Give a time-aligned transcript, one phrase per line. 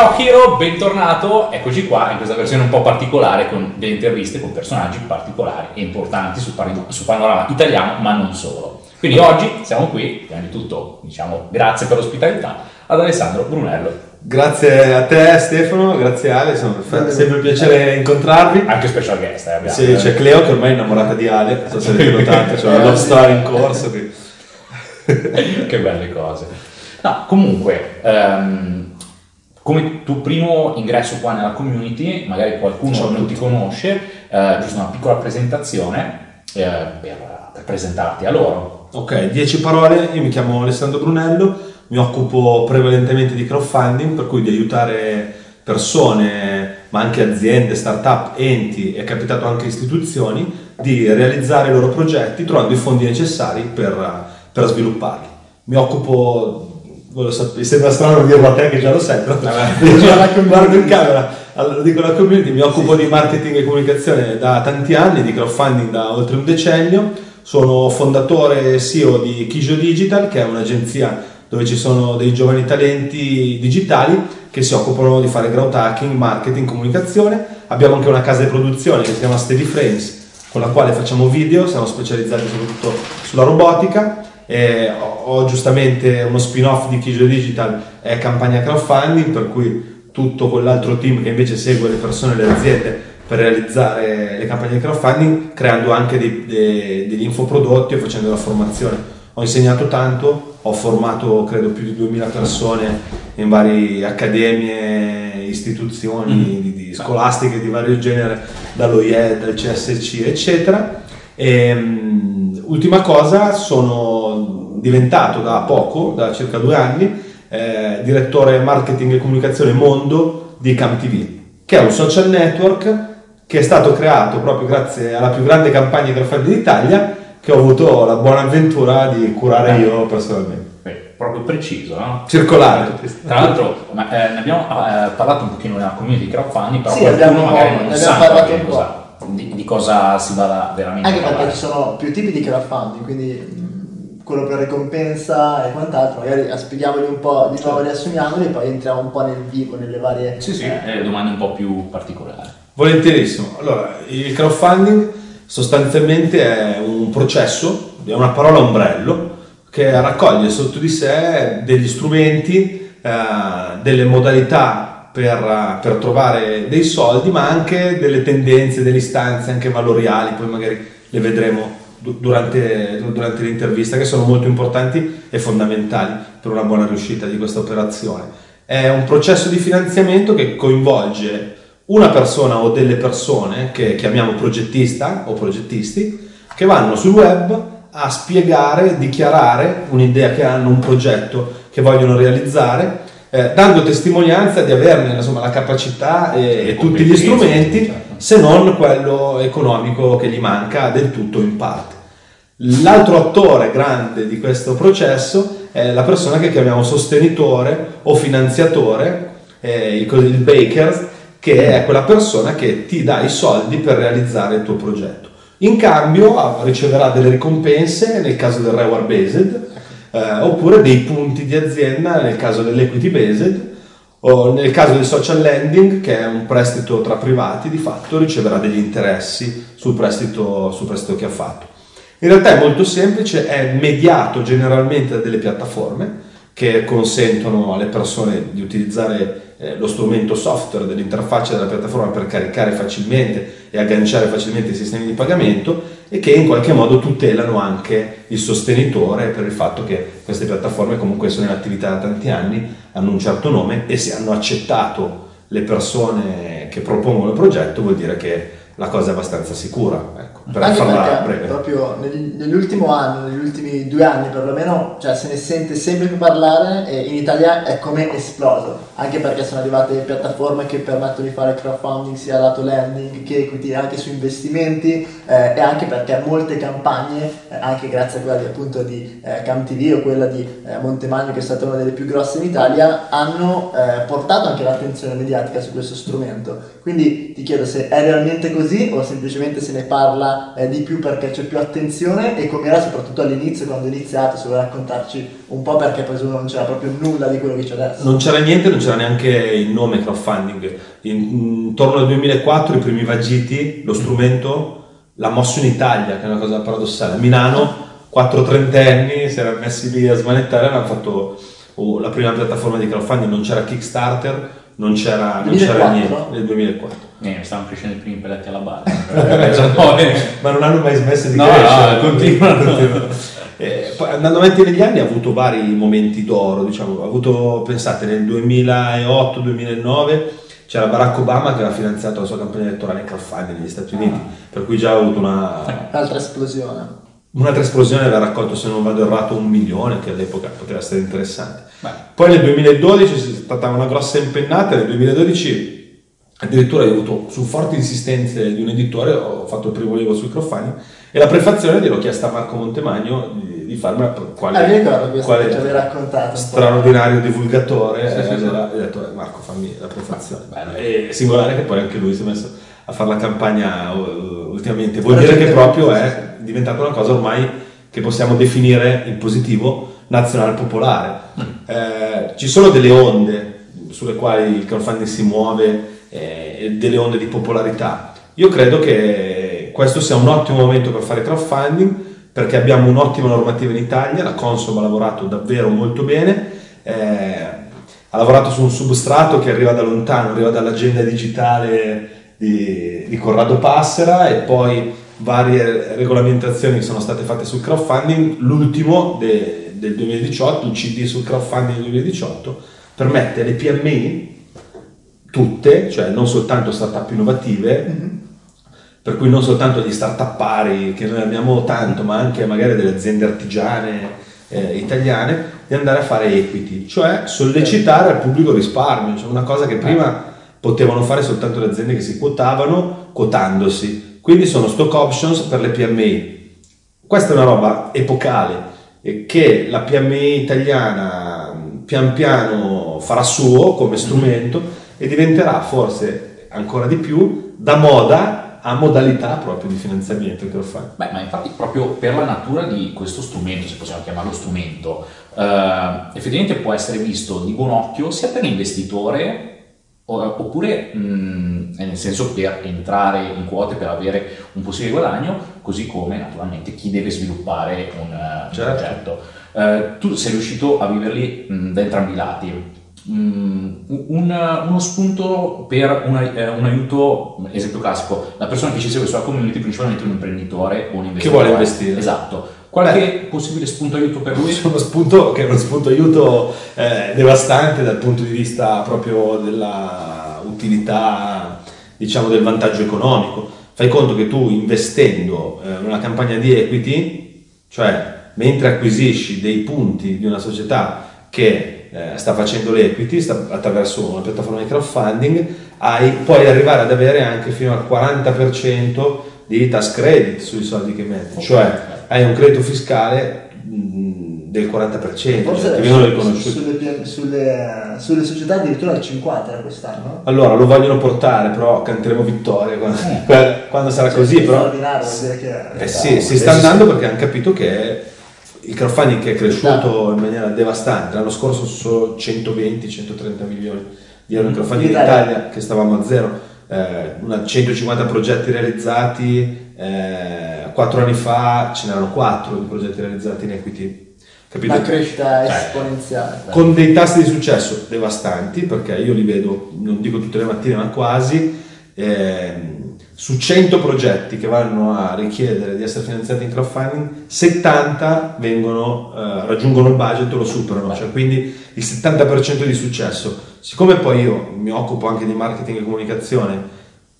[0.00, 4.50] Ciao Hiro, bentornato, eccoci qua in questa versione un po' particolare con delle interviste con
[4.50, 6.54] personaggi particolari e importanti sul,
[6.88, 8.80] sul panorama italiano, ma non solo.
[8.98, 13.92] Quindi oggi siamo qui, prima di tutto diciamo grazie per l'ospitalità, ad Alessandro Brunello.
[14.20, 18.62] Grazie a te Stefano, grazie Ale, fa sempre un piacere incontrarvi.
[18.66, 19.76] Anche special guest, eh, abbiamo.
[19.76, 22.66] Sì, c'è Cleo che ormai è innamorata di Ale, non so se avete notato, c'è
[22.68, 23.90] una love story in corso.
[25.04, 25.78] Che...
[25.78, 26.46] belle cose.
[27.02, 28.79] No, comunque, ehm,
[29.62, 34.58] come tuo primo ingresso qua nella community, magari qualcuno Ciao a non ti conosce, eh,
[34.60, 36.62] giusto una piccola presentazione eh,
[37.00, 38.88] per, per presentarti a loro.
[38.92, 44.42] Ok, 10 parole, io mi chiamo Alessandro Brunello, mi occupo prevalentemente di crowdfunding, per cui
[44.42, 51.68] di aiutare persone, ma anche aziende, start-up, enti e è capitato anche istituzioni, di realizzare
[51.68, 55.26] i loro progetti trovando i fondi necessari per, per svilupparli.
[55.64, 56.69] Mi occupo,
[57.12, 59.38] lo sapete, sembra strano dirlo a te che già lo sai, però
[60.46, 64.60] guardo in camera, allora, lo dico alla community, mi occupo di marketing e comunicazione da
[64.62, 70.28] tanti anni, di crowdfunding da oltre un decennio, sono fondatore e CEO di Kijo Digital,
[70.28, 74.16] che è un'agenzia dove ci sono dei giovani talenti digitali
[74.50, 77.44] che si occupano di fare growth hacking, marketing, comunicazione.
[77.66, 81.28] Abbiamo anche una casa di produzione che si chiama Steady Frames, con la quale facciamo
[81.28, 84.29] video, siamo specializzati soprattutto sulla robotica.
[84.52, 90.98] E ho, giustamente uno spin-off di Kijo Digital, è campagna crowdfunding, per cui tutto quell'altro
[90.98, 95.52] team che invece segue le persone e le aziende per realizzare le campagne di crowdfunding,
[95.54, 98.96] creando anche dei- dei- degli infoprodotti e facendo la formazione.
[99.34, 102.98] Ho insegnato tanto, ho formato credo più di 2000 persone
[103.36, 106.42] in varie accademie, istituzioni Mm.
[106.60, 108.40] di, di scolastiche di vario genere,
[108.72, 111.02] dall'OIE, dal CSC, eccetera.
[111.36, 112.29] E, mm,
[112.70, 119.72] ultima cosa, sono diventato da poco, da circa due anni, eh, direttore marketing e comunicazione
[119.72, 121.26] mondo di CamTV,
[121.66, 123.08] che è un social network
[123.46, 127.58] che è stato creato proprio grazie alla più grande campagna di crowdfunding d'Italia che ho
[127.58, 130.68] avuto la buona avventura di curare io personalmente.
[130.82, 132.24] Beh, proprio preciso, no?
[132.28, 132.92] Circolare.
[133.26, 136.94] Tra l'altro, ma, eh, ne abbiamo eh, parlato un pochino nella community di crowdfunding, però
[136.94, 139.08] Sì, qualcuno abbiamo- magari non ne sa abbiamo parlato un po'.
[139.26, 143.04] Di, di cosa si vada veramente Anche a perché ci sono più tipi di crowdfunding,
[143.04, 143.68] quindi
[144.24, 149.00] quello per ricompensa e quant'altro, magari spieghiamoli un po', di nuovo riassumiamoli e poi entriamo
[149.00, 150.40] un po' nel vivo, nelle varie...
[150.40, 152.48] Sì, sì, eh, eh, domande un po' più particolari.
[152.74, 153.56] Volentierissimo.
[153.58, 155.12] Allora, il crowdfunding
[155.46, 159.38] sostanzialmente è un processo, è una parola ombrello
[159.68, 163.10] che raccoglie sotto di sé degli strumenti, eh,
[163.82, 170.34] delle modalità per, per trovare dei soldi, ma anche delle tendenze, delle istanze anche valoriali,
[170.36, 176.50] poi magari le vedremo du- durante, durante l'intervista, che sono molto importanti e fondamentali per
[176.50, 178.24] una buona riuscita di questa operazione.
[178.64, 181.56] È un processo di finanziamento che coinvolge
[181.86, 188.08] una persona o delle persone che chiamiamo progettista o progettisti che vanno sul web a
[188.08, 195.14] spiegare, dichiarare un'idea che hanno, un progetto che vogliono realizzare, eh, dando testimonianza di averne
[195.14, 198.14] insomma, la capacità e, e tutti gli strumenti, certo.
[198.16, 201.94] se non quello economico che gli manca del tutto in parte.
[202.82, 209.28] L'altro attore grande di questo processo è la persona che chiamiamo sostenitore o finanziatore,
[209.60, 211.08] eh, il il baker,
[211.38, 215.28] che è quella persona che ti dà i soldi per realizzare il tuo progetto.
[215.58, 219.68] In cambio riceverà delle ricompense nel caso del reward based,
[220.10, 223.68] eh, oppure dei punti di azienda nel caso dell'equity based,
[224.22, 228.58] o nel caso del social lending, che è un prestito tra privati, di fatto riceverà
[228.58, 231.66] degli interessi sul prestito, sul prestito che ha fatto.
[232.18, 238.48] In realtà è molto semplice, è mediato generalmente da delle piattaforme che consentono alle persone
[238.50, 244.72] di utilizzare eh, lo strumento software dell'interfaccia della piattaforma per caricare facilmente e agganciare facilmente
[244.72, 245.82] i sistemi di pagamento
[246.12, 250.98] e che in qualche modo tutelano anche il sostenitore per il fatto che queste piattaforme
[250.98, 255.28] comunque sono in attività da tanti anni, hanno un certo nome e se hanno accettato
[255.48, 260.12] le persone che propongono il progetto vuol dire che la cosa è abbastanza sicura.
[260.18, 261.46] Ecco, per Anche farla perché breve.
[261.46, 266.18] proprio negli- nell'ultimo anno, negli ultimi due anni perlomeno, cioè se ne sente sempre più
[266.18, 271.32] parlare e in Italia è come esploso, anche perché sono arrivate piattaforme che permettono di
[271.32, 276.56] fare crowdfunding sia lato lending che equity anche su investimenti eh, e anche perché molte
[276.56, 280.78] campagne, eh, anche grazie a quella di, appunto di eh, CamTV o quella di eh,
[280.80, 285.14] Montemagno che è stata una delle più grosse in Italia, hanno eh, portato anche l'attenzione
[285.14, 286.58] mediatica su questo strumento.
[286.82, 290.98] Quindi ti chiedo se è realmente così o semplicemente se ne parla eh, di più
[290.98, 295.28] perché c'è più attenzione e come era soprattutto all'inizio quando è iniziato, se vuoi raccontarci
[295.48, 298.04] un po' perché presumo non c'era proprio nulla di quello che c'è adesso.
[298.04, 300.78] Non c'era niente, non c'era neanche il nome crowdfunding.
[301.02, 304.76] In- intorno al 2004 i primi vagiti, lo strumento
[305.14, 307.14] l'ha mosso in Italia, che è una cosa paradossale.
[307.14, 311.38] A Milano, quattro trentenni si erano messi lì a smanettare e hanno fatto
[311.74, 315.92] oh, la prima piattaforma di crowdfunding, non c'era Kickstarter, non c'era, non c'era 2004?
[315.92, 316.98] niente nel 2004.
[317.22, 318.82] Eh, stavano crescendo i primi pelletti alla barra.
[320.40, 321.94] Ma non hanno mai smesso di No, crescere.
[321.94, 323.08] no, continuano.
[323.60, 328.06] Eh, poi andando avanti negli anni ha avuto vari momenti d'oro, diciamo, ha avuto, pensate,
[328.06, 330.20] nel 2008-2009
[330.66, 334.18] c'era Barack Obama che aveva finanziato la sua campagna elettorale in crowdfunding negli Stati Uniti,
[334.48, 336.86] per cui già ha avuto una, Altra esplosione.
[337.32, 341.64] Un'altra esplosione, aveva raccolto, se non vado errato, un milione, che all'epoca poteva essere interessante.
[341.80, 341.90] Beh.
[342.14, 345.78] Poi nel 2012 c'è stata una grossa impennata, nel 2012
[346.42, 350.14] addirittura io ho avuto su forti insistenze di un editore, ho fatto il primo libro
[350.14, 350.74] sul crowdfunding
[351.10, 355.18] e la prefazione gliel'ho chiesta a Marco Montemagno di, di farmi quale, Ah, mi ricordo
[355.20, 358.44] quale raccontato straordinario divulgatore Sì, sì, e sì.
[358.44, 360.72] allora ho detto "Eh, Marco fammi la prefazione Bello.
[360.76, 362.50] e singolare che poi anche lui si è messo
[362.86, 366.94] a fare la campagna uh, ultimamente vuol Però dire che proprio sì, è diventata una
[366.94, 367.48] cosa ormai
[367.90, 371.18] che possiamo definire in positivo nazionale popolare.
[371.66, 373.58] Eh, ci sono delle onde
[373.90, 378.12] sulle quali il crowdfunding si muove eh, delle onde di popolarità.
[378.34, 381.94] Io credo che questo sia un ottimo momento per fare crowdfunding
[382.32, 386.50] perché abbiamo un'ottima normativa in Italia, la Consob ha lavorato davvero molto bene,
[386.82, 387.46] eh,
[388.10, 393.58] ha lavorato su un substrato che arriva da lontano, arriva dall'agenda digitale di, di Corrado
[393.58, 400.66] Passera e poi varie regolamentazioni che sono state fatte sul crowdfunding, l'ultimo de- del 2018,
[400.66, 402.60] il CD sul crowdfunding del 2018,
[402.94, 404.28] permette alle PMI
[405.30, 408.18] tutte, cioè non soltanto startup innovative,
[409.02, 413.24] per cui non soltanto gli startuppari che noi abbiamo tanto, ma anche magari delle aziende
[413.24, 414.18] artigiane
[414.48, 419.66] eh, italiane, di andare a fare equity, cioè sollecitare al pubblico risparmio, cioè una cosa
[419.66, 420.24] che prima
[420.58, 424.09] potevano fare soltanto le aziende che si quotavano quotandosi.
[424.20, 426.58] Quindi sono stock options per le PMI.
[427.06, 433.74] Questa è una roba epocale eh, che la PMI italiana mh, pian piano farà suo
[433.74, 434.60] come strumento
[434.98, 440.96] e diventerà forse ancora di più da moda a modalità proprio di finanziamento il crowdfunding.
[440.96, 446.00] Beh, ma infatti proprio per la natura di questo strumento, se possiamo chiamarlo strumento, eh,
[446.14, 449.49] effettivamente può essere visto di buon occhio sia per l'investitore
[450.14, 456.18] oppure mh, nel senso per entrare in quote per avere un possibile guadagno, così come
[456.18, 458.72] naturalmente chi deve sviluppare un, eh, un Certo.
[458.82, 459.20] progetto.
[459.52, 462.78] Eh, tu sei riuscito a viverli mh, da entrambi i lati.
[463.10, 468.88] Mm, un- uno spunto per una- eh, un aiuto, esempio classico, la persona che ci
[468.88, 471.44] segue sulla community, principalmente un imprenditore o un investitore.
[471.46, 471.98] vuole investire.
[471.98, 472.48] Esatto.
[472.70, 474.56] Qualche possibile spunto aiuto per lui?
[474.62, 480.40] Uno spunto che è uno spunto aiuto eh, devastante dal punto di vista proprio della
[480.44, 481.62] utilità,
[481.96, 483.50] diciamo del vantaggio economico.
[483.72, 489.58] Fai conto che tu investendo eh, in una campagna di equity, cioè mentre acquisisci dei
[489.58, 495.46] punti di una società che eh, sta facendo l'equity sta- attraverso una piattaforma di crowdfunding,
[495.78, 501.02] hai- puoi arrivare ad avere anche fino al 40% di tax credit sui soldi che
[501.02, 501.42] metti, Ok.
[501.42, 506.50] cioè hai un credito fiscale mh, del 40%, Forse cioè, ti adesso vengono riconosciuti.
[506.50, 510.20] sulle, sulle, sulle società addirittura al 50 era quest'anno.
[510.24, 512.98] Allora lo vogliono portare, però canteremo vittoria quando,
[513.70, 514.36] quando sarà così.
[514.36, 515.38] Cioè, Però, straordinario, vuol dire
[515.76, 518.02] che eh sì, si sta andando perché hanno capito che
[518.62, 521.16] il crowdfunding che è cresciuto in maniera devastante.
[521.16, 523.84] L'anno scorso solo 120-130 milioni
[524.26, 525.48] di euro in crowdfunding in Italia.
[525.48, 526.48] Che stavamo a zero.
[526.68, 533.44] Eh, una 150 progetti realizzati, eh, quattro anni fa ce n'erano 4 di progetti realizzati
[533.44, 534.08] in equity.
[534.48, 534.72] Capito?
[534.74, 536.42] la crescita Cioè, esponenziale.
[536.50, 540.74] con dei tassi di successo devastanti, perché io li vedo, non dico tutte le mattine,
[540.74, 541.56] ma quasi,
[541.94, 542.79] ehm,
[543.20, 549.46] su 100 progetti che vanno a richiedere di essere finanziati in crowdfunding, 70 vengono, eh,
[549.46, 553.38] raggiungono il budget o lo superano, cioè quindi il 70% di successo.
[553.60, 556.62] Siccome poi io mi occupo anche di marketing e comunicazione,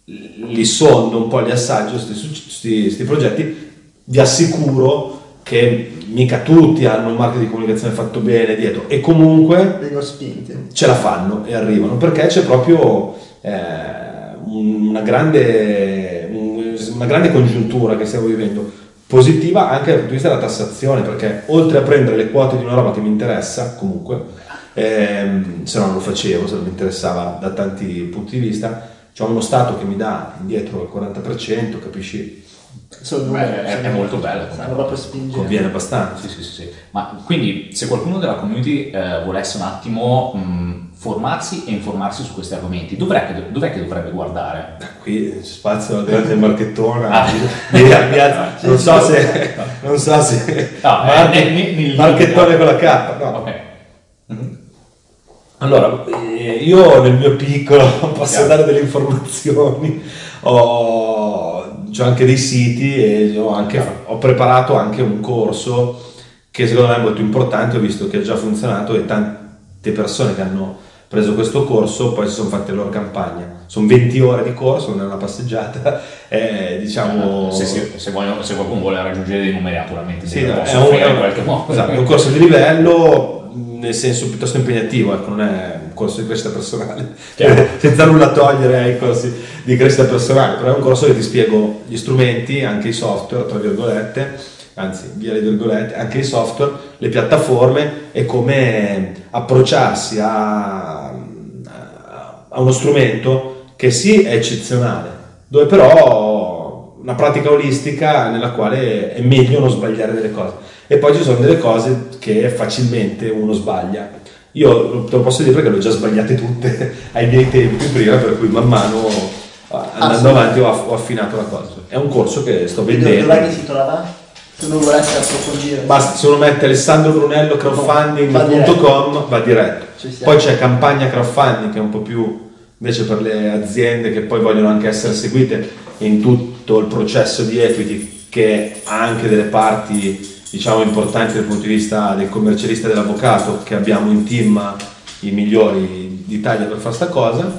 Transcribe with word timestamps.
li 0.06 0.64
sondo 0.64 1.18
un 1.18 1.28
po', 1.28 1.40
li 1.40 1.50
assaggio 1.50 1.96
questi 1.96 3.04
progetti, 3.04 3.70
vi 4.04 4.18
assicuro 4.20 5.20
che 5.42 5.98
mica 6.06 6.38
tutti 6.38 6.86
hanno 6.86 7.10
un 7.10 7.16
marketing 7.16 7.44
di 7.44 7.50
comunicazione 7.52 7.92
fatto 7.92 8.20
bene 8.20 8.56
dietro. 8.56 8.88
E 8.88 9.00
comunque 9.00 9.78
ce 10.72 10.86
la 10.86 10.94
fanno 10.94 11.44
e 11.44 11.54
arrivano 11.54 11.98
perché 11.98 12.24
c'è 12.24 12.44
proprio 12.44 13.18
eh, 13.42 14.09
una, 14.44 15.00
grande, 15.02 16.28
un- 16.32 16.76
una 16.94 17.06
grande 17.06 17.32
congiuntura 17.32 17.96
che 17.96 18.04
stiamo 18.06 18.26
vivendo 18.26 18.70
positiva 19.06 19.70
anche 19.70 19.86
dal 19.90 19.94
punto 20.00 20.06
di 20.06 20.12
vista 20.14 20.28
della 20.28 20.40
tassazione 20.40 21.02
perché 21.02 21.42
oltre 21.46 21.78
a 21.78 21.82
prendere 21.82 22.16
le 22.16 22.30
quote 22.30 22.56
di 22.56 22.64
una 22.64 22.74
roba 22.74 22.92
che 22.92 23.00
mi 23.00 23.08
interessa 23.08 23.74
comunque 23.74 24.22
ehm, 24.74 25.64
se 25.64 25.78
no 25.78 25.86
non 25.86 25.94
lo 25.94 26.00
facevo 26.00 26.46
se 26.46 26.54
non 26.54 26.62
mi 26.64 26.70
interessava 26.70 27.36
da 27.40 27.50
tanti 27.50 27.86
punti 28.10 28.38
di 28.38 28.46
vista 28.46 28.88
c'è 29.12 29.24
uno 29.24 29.40
Stato 29.40 29.76
che 29.78 29.84
mi 29.84 29.96
dà 29.96 30.34
indietro 30.40 30.82
il 30.82 30.88
40% 30.94 31.80
capisci 31.80 32.44
Sono 33.02 33.22
Beh, 33.22 33.28
numeri, 33.28 33.52
è, 33.66 33.80
è 33.82 33.88
molto 33.90 34.16
bello. 34.16 34.46
Stanno 34.52 34.74
proprio 34.74 34.96
spingendo. 34.96 35.36
Conviene 35.38 35.66
abbastanza. 35.66 36.20
Sì, 36.20 36.28
sì, 36.34 36.42
sì, 36.42 36.52
sì. 36.52 36.70
Ma 36.90 37.20
quindi 37.24 37.70
se 37.72 37.86
qualcuno 37.86 38.18
della 38.18 38.34
community 38.34 38.90
eh, 38.90 39.22
volesse 39.24 39.56
un 39.56 39.62
attimo 39.62 40.32
mh, 40.34 40.90
formarsi 40.96 41.64
e 41.66 41.70
informarsi 41.70 42.22
su 42.24 42.34
questi 42.34 42.54
argomenti, 42.54 42.96
dov'è 42.96 43.26
che, 43.26 43.50
dov'è 43.52 43.72
che 43.72 43.80
dovrebbe 43.80 44.10
guardare? 44.10 44.76
Qui 45.02 45.32
c'è 45.38 45.42
spazio 45.42 46.02
davanti 46.02 46.32
al 46.32 46.38
marchettone. 46.38 47.06
Ah. 47.08 47.30
Di- 47.30 47.38
di- 47.78 47.84
di- 47.84 48.66
non 48.66 48.78
so 48.78 49.00
se. 49.00 49.54
Non 49.82 49.98
so 49.98 50.20
se. 50.20 50.78
No, 50.82 51.02
eh, 51.02 51.06
marche- 51.06 51.44
nel- 51.44 51.52
nel- 51.54 51.74
nel- 51.74 51.96
marchettone 51.96 52.56
con 52.58 52.66
la 52.66 52.76
K. 52.76 53.18
No. 53.18 53.28
Ok. 53.38 53.54
Allora, 55.62 56.04
eh, 56.38 56.52
io 56.62 57.02
nel 57.02 57.14
mio 57.18 57.36
piccolo 57.36 57.86
posso 58.14 58.32
Chiaro. 58.32 58.46
dare 58.48 58.64
delle 58.64 58.80
informazioni, 58.80 60.02
ho, 61.90 61.96
c'ho 61.96 62.04
anche 62.04 62.24
dei 62.24 62.36
siti 62.36 62.94
e 62.96 63.38
ho, 63.38 63.52
anche- 63.54 63.84
ho 64.06 64.16
preparato 64.18 64.74
anche 64.76 65.02
un 65.02 65.20
corso 65.20 66.08
che 66.50 66.66
secondo 66.66 66.88
me 66.90 66.96
è 66.96 67.00
molto 67.00 67.20
importante, 67.20 67.76
ho 67.76 67.80
visto 67.80 68.08
che 68.08 68.18
ha 68.18 68.22
già 68.22 68.36
funzionato 68.36 68.94
e 68.94 69.04
tante 69.06 69.90
persone 69.92 70.34
che 70.34 70.40
hanno 70.42 70.78
preso 71.08 71.34
questo 71.34 71.64
corso 71.64 72.12
poi 72.12 72.28
si 72.28 72.34
sono 72.34 72.48
fatte 72.48 72.70
la 72.70 72.78
loro 72.78 72.88
campagna. 72.90 73.58
Sono 73.66 73.86
20 73.86 74.20
ore 74.20 74.42
di 74.44 74.52
corso, 74.54 74.90
non 74.90 75.00
è 75.00 75.04
una 75.04 75.16
passeggiata, 75.16 76.00
è 76.28 76.76
diciamo... 76.80 77.50
Se, 77.52 77.64
se- 77.64 77.92
se 77.96 78.10
voglio- 78.10 78.42
se 78.42 78.54
qualcuno 78.54 78.80
vuole 78.80 79.02
raggiungere 79.02 79.40
dei 79.42 79.52
numeri, 79.52 79.76
naturalmente 79.76 80.26
Sì, 80.26 80.42
no, 80.44 80.62
è 80.62 80.74
un, 80.76 80.94
in 81.10 81.16
qualche 81.18 81.42
modo. 81.42 81.72
esatto, 81.72 81.98
un 81.98 82.04
corso 82.04 82.30
di 82.30 82.38
livello 82.40 83.50
nel 83.52 83.94
senso 83.94 84.28
piuttosto 84.28 84.58
impegnativo, 84.58 85.14
ecco, 85.14 85.30
non 85.30 85.40
è 85.40 85.79
corso 86.00 86.22
di 86.22 86.26
crescita 86.26 86.48
personale, 86.48 87.14
senza 87.76 88.06
nulla 88.06 88.32
togliere 88.32 88.78
ai 88.78 88.98
corsi 88.98 89.30
di 89.62 89.76
crescita 89.76 90.04
personale, 90.04 90.56
però 90.56 90.72
è 90.72 90.76
un 90.76 90.82
corso 90.82 91.04
che 91.04 91.14
ti 91.14 91.22
spiego 91.22 91.82
gli 91.86 91.96
strumenti, 91.98 92.64
anche 92.64 92.88
i 92.88 92.92
software, 92.94 93.46
tra 93.46 93.58
virgolette, 93.58 94.38
anzi 94.74 95.10
via 95.14 95.34
le 95.34 95.40
virgolette, 95.40 95.94
anche 95.94 96.18
i 96.18 96.24
software, 96.24 96.72
le 96.96 97.08
piattaforme 97.10 97.92
e 98.12 98.24
come 98.24 99.12
approcciarsi 99.28 100.18
a, 100.18 101.08
a 102.48 102.60
uno 102.60 102.72
strumento 102.72 103.64
che 103.76 103.90
sì 103.90 104.22
è 104.22 104.32
eccezionale, 104.32 105.10
dove 105.48 105.66
però 105.66 106.96
una 107.02 107.14
pratica 107.14 107.50
olistica 107.50 108.30
nella 108.30 108.52
quale 108.52 109.12
è 109.12 109.20
meglio 109.20 109.60
non 109.60 109.70
sbagliare 109.70 110.14
delle 110.14 110.30
cose. 110.30 110.54
E 110.86 110.96
poi 110.96 111.14
ci 111.14 111.22
sono 111.22 111.38
delle 111.38 111.58
cose 111.58 112.08
che 112.18 112.48
facilmente 112.48 113.28
uno 113.28 113.52
sbaglia. 113.52 114.18
Io 114.52 115.04
te 115.04 115.16
lo 115.16 115.22
posso 115.22 115.42
dire 115.42 115.54
perché 115.54 115.70
le 115.70 115.76
ho 115.76 115.80
già 115.80 115.90
sbagliate 115.90 116.34
tutte 116.34 116.94
ai 117.12 117.28
miei 117.28 117.48
tempi 117.48 117.84
prima, 117.86 118.16
per 118.16 118.38
cui 118.38 118.48
man 118.48 118.68
mano 118.68 119.08
eh, 119.08 119.76
andando 119.98 120.30
avanti 120.30 120.60
ho, 120.60 120.68
aff- 120.68 120.88
ho 120.88 120.94
affinato 120.94 121.36
la 121.36 121.44
cosa. 121.44 121.74
È 121.88 121.96
un 121.96 122.08
corso 122.08 122.42
che 122.42 122.66
sto 122.66 122.84
vendendo. 122.84 123.26
Dov'è 123.26 123.46
che 123.46 123.52
si 123.52 123.64
trova? 123.64 124.04
Se 124.56 124.66
uno 124.66 124.78
volesse 124.78 125.16
approfondire. 125.18 125.82
Basta, 125.82 126.16
se 126.16 126.26
uno 126.26 126.36
mette 126.36 126.64
Alessandro 126.64 127.12
Brunello 127.12 127.56
crowdfunding.com 127.56 129.28
va 129.28 129.40
diretto. 129.40 129.86
Ci 129.96 130.12
siamo. 130.12 130.32
Poi 130.32 130.42
c'è 130.42 130.58
campagna 130.58 131.08
crowdfunding 131.08 131.72
che 131.72 131.78
è 131.78 131.82
un 131.82 131.90
po' 131.90 132.00
più 132.00 132.48
invece 132.80 133.04
per 133.04 133.20
le 133.20 133.50
aziende 133.50 134.10
che 134.10 134.20
poi 134.20 134.40
vogliono 134.40 134.68
anche 134.68 134.88
essere 134.88 135.12
seguite 135.12 135.70
in 135.98 136.20
tutto 136.20 136.78
il 136.78 136.86
processo 136.86 137.42
di 137.42 137.58
equity 137.58 138.24
che 138.30 138.80
ha 138.84 139.02
anche 139.02 139.28
delle 139.28 139.44
parti 139.44 140.29
diciamo 140.50 140.82
importanti 140.82 141.34
dal 141.34 141.44
punto 141.44 141.62
di 141.66 141.74
vista 141.74 142.14
del 142.14 142.28
commercialista 142.28 142.86
e 142.86 142.90
dell'avvocato 142.90 143.60
che 143.62 143.74
abbiamo 143.74 144.10
in 144.10 144.24
team 144.24 144.76
i 145.20 145.30
migliori 145.30 146.24
d'Italia 146.26 146.66
per 146.66 146.78
fare 146.78 146.94
sta 146.94 147.06
cosa 147.06 147.58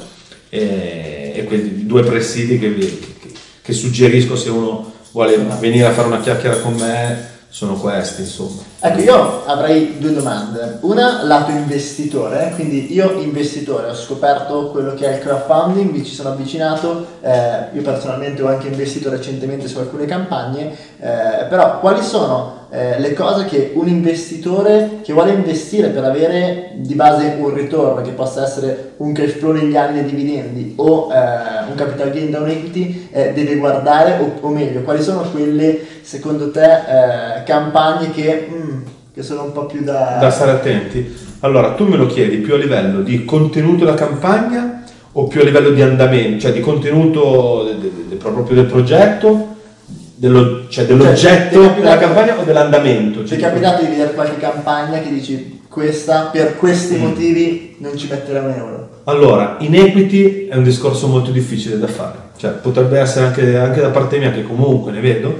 e, 0.49 1.31
e 1.35 1.43
questi 1.45 1.85
due 1.85 2.03
presidi 2.03 2.59
che, 2.59 2.75
che- 2.75 3.31
che 3.61 3.73
suggerisco 3.73 4.35
se 4.35 4.49
uno 4.49 4.91
vuole 5.11 5.37
venire 5.59 5.85
a 5.87 5.91
fare 5.91 6.07
una 6.07 6.19
chiacchiera 6.19 6.57
con 6.57 6.73
me 6.73 7.29
sono 7.47 7.75
questi 7.75 8.21
insomma 8.21 8.61
Ecco, 8.83 8.99
io 9.01 9.45
avrei 9.45 9.99
due 9.99 10.11
domande. 10.11 10.79
Una, 10.81 11.23
lato 11.23 11.51
investitore, 11.51 12.51
quindi 12.55 12.91
io 12.91 13.19
investitore 13.19 13.89
ho 13.91 13.93
scoperto 13.93 14.71
quello 14.71 14.95
che 14.95 15.05
è 15.05 15.15
il 15.17 15.19
crowdfunding, 15.19 15.91
mi 15.91 16.03
ci 16.03 16.15
sono 16.15 16.29
avvicinato, 16.29 17.05
eh, 17.21 17.67
io 17.75 17.81
personalmente 17.83 18.41
ho 18.41 18.47
anche 18.47 18.69
investito 18.69 19.11
recentemente 19.11 19.67
su 19.67 19.77
alcune 19.77 20.05
campagne, 20.05 20.75
eh, 20.99 21.45
però 21.47 21.79
quali 21.79 22.01
sono 22.01 22.60
eh, 22.73 23.01
le 23.01 23.13
cose 23.13 23.43
che 23.45 23.71
un 23.75 23.89
investitore 23.89 24.99
che 25.03 25.11
vuole 25.11 25.33
investire 25.33 25.89
per 25.89 26.05
avere 26.05 26.71
di 26.75 26.93
base 26.93 27.35
un 27.37 27.53
ritorno, 27.53 28.01
che 28.01 28.11
possa 28.11 28.43
essere 28.45 28.93
un 28.97 29.11
cash 29.11 29.33
flow 29.33 29.51
negli 29.51 29.75
anni 29.75 29.99
e 29.99 30.05
dividendi 30.05 30.73
o 30.77 31.11
eh, 31.11 31.69
un 31.69 31.75
capital 31.75 32.11
gain 32.11 32.31
da 32.31 32.39
un 32.39 32.47
equity, 32.47 33.09
eh, 33.11 33.33
deve 33.33 33.55
guardare, 33.55 34.19
o, 34.21 34.47
o 34.47 34.49
meglio, 34.49 34.81
quali 34.83 35.03
sono 35.03 35.21
quelle 35.31 35.79
secondo 36.01 36.49
te 36.49 36.63
eh, 36.63 37.43
campagne 37.43 38.11
che, 38.11 38.47
mm, 38.49 38.81
che 39.13 39.21
sono 39.21 39.43
un 39.43 39.51
po' 39.51 39.65
più 39.65 39.83
da... 39.83 40.17
da 40.21 40.29
stare 40.29 40.51
attenti. 40.51 41.13
Allora 41.41 41.73
tu 41.73 41.85
me 41.85 41.97
lo 41.97 42.05
chiedi 42.05 42.37
più 42.37 42.53
a 42.53 42.57
livello 42.57 43.01
di 43.01 43.25
contenuto 43.25 43.83
della 43.83 43.97
campagna 43.97 44.83
o 45.13 45.27
più 45.27 45.41
a 45.41 45.43
livello 45.43 45.71
di 45.71 45.81
andamento 45.81 46.39
cioè 46.39 46.53
di 46.53 46.61
contenuto 46.61 47.63
de- 47.65 47.79
de- 47.81 47.91
de- 48.07 48.15
proprio 48.15 48.55
del 48.55 48.65
progetto 48.65 49.50
dello- 50.21 50.67
cioè 50.69 50.85
dell'oggetto 50.85 51.51
Cioè, 51.63 51.73
ti 51.73 51.81
della 51.81 51.97
campagna 51.97 52.39
o 52.39 52.43
dell'andamento 52.43 53.21
Ti 53.23 53.29
Cioè, 53.29 53.37
è 53.37 53.41
capitato 53.41 53.83
di 53.83 53.89
vedere 53.89 54.13
qualche 54.13 54.37
campagna 54.37 54.99
che 54.99 55.09
dici 55.11 55.59
questa 55.67 56.29
per 56.31 56.57
questi 56.57 56.97
motivi 56.97 57.75
non 57.79 57.97
ci 57.97 58.07
metteremo 58.07 58.47
un 58.47 58.53
euro? 58.53 58.89
Allora, 59.05 59.55
in 59.61 59.73
equity 59.73 60.47
è 60.47 60.55
un 60.55 60.63
discorso 60.63 61.07
molto 61.07 61.31
difficile 61.31 61.79
da 61.79 61.87
fare, 61.87 62.17
cioè 62.37 62.51
potrebbe 62.51 62.99
essere 62.99 63.25
anche, 63.27 63.57
anche 63.57 63.79
da 63.81 63.89
parte 63.89 64.19
mia, 64.19 64.31
che 64.31 64.43
comunque 64.43 64.91
ne 64.91 64.99
vedo, 64.99 65.33